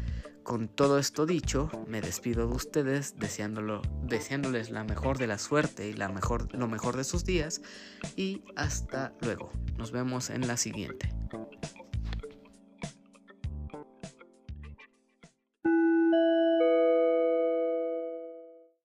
Con 0.44 0.68
todo 0.70 1.00
esto 1.00 1.26
dicho, 1.26 1.70
me 1.88 2.02
despido 2.02 2.48
de 2.48 2.56
ustedes 2.56 3.18
deseándolo, 3.18 3.82
deseándoles 4.04 4.70
la 4.70 4.84
mejor 4.84 5.18
de 5.18 5.28
la 5.28 5.40
suerte 5.40 5.90
y 5.90 5.94
la 5.94 6.08
mejor, 6.08 6.54
lo 6.54 6.68
mejor 6.68 6.96
de 6.96 7.04
sus 7.04 7.26
días. 7.26 7.62
Y 8.16 8.44
hasta 8.56 9.12
luego. 9.22 9.52
Nos 9.76 9.92
vemos 9.92 10.30
en 10.30 10.48
la 10.48 10.56
siguiente. 10.56 11.10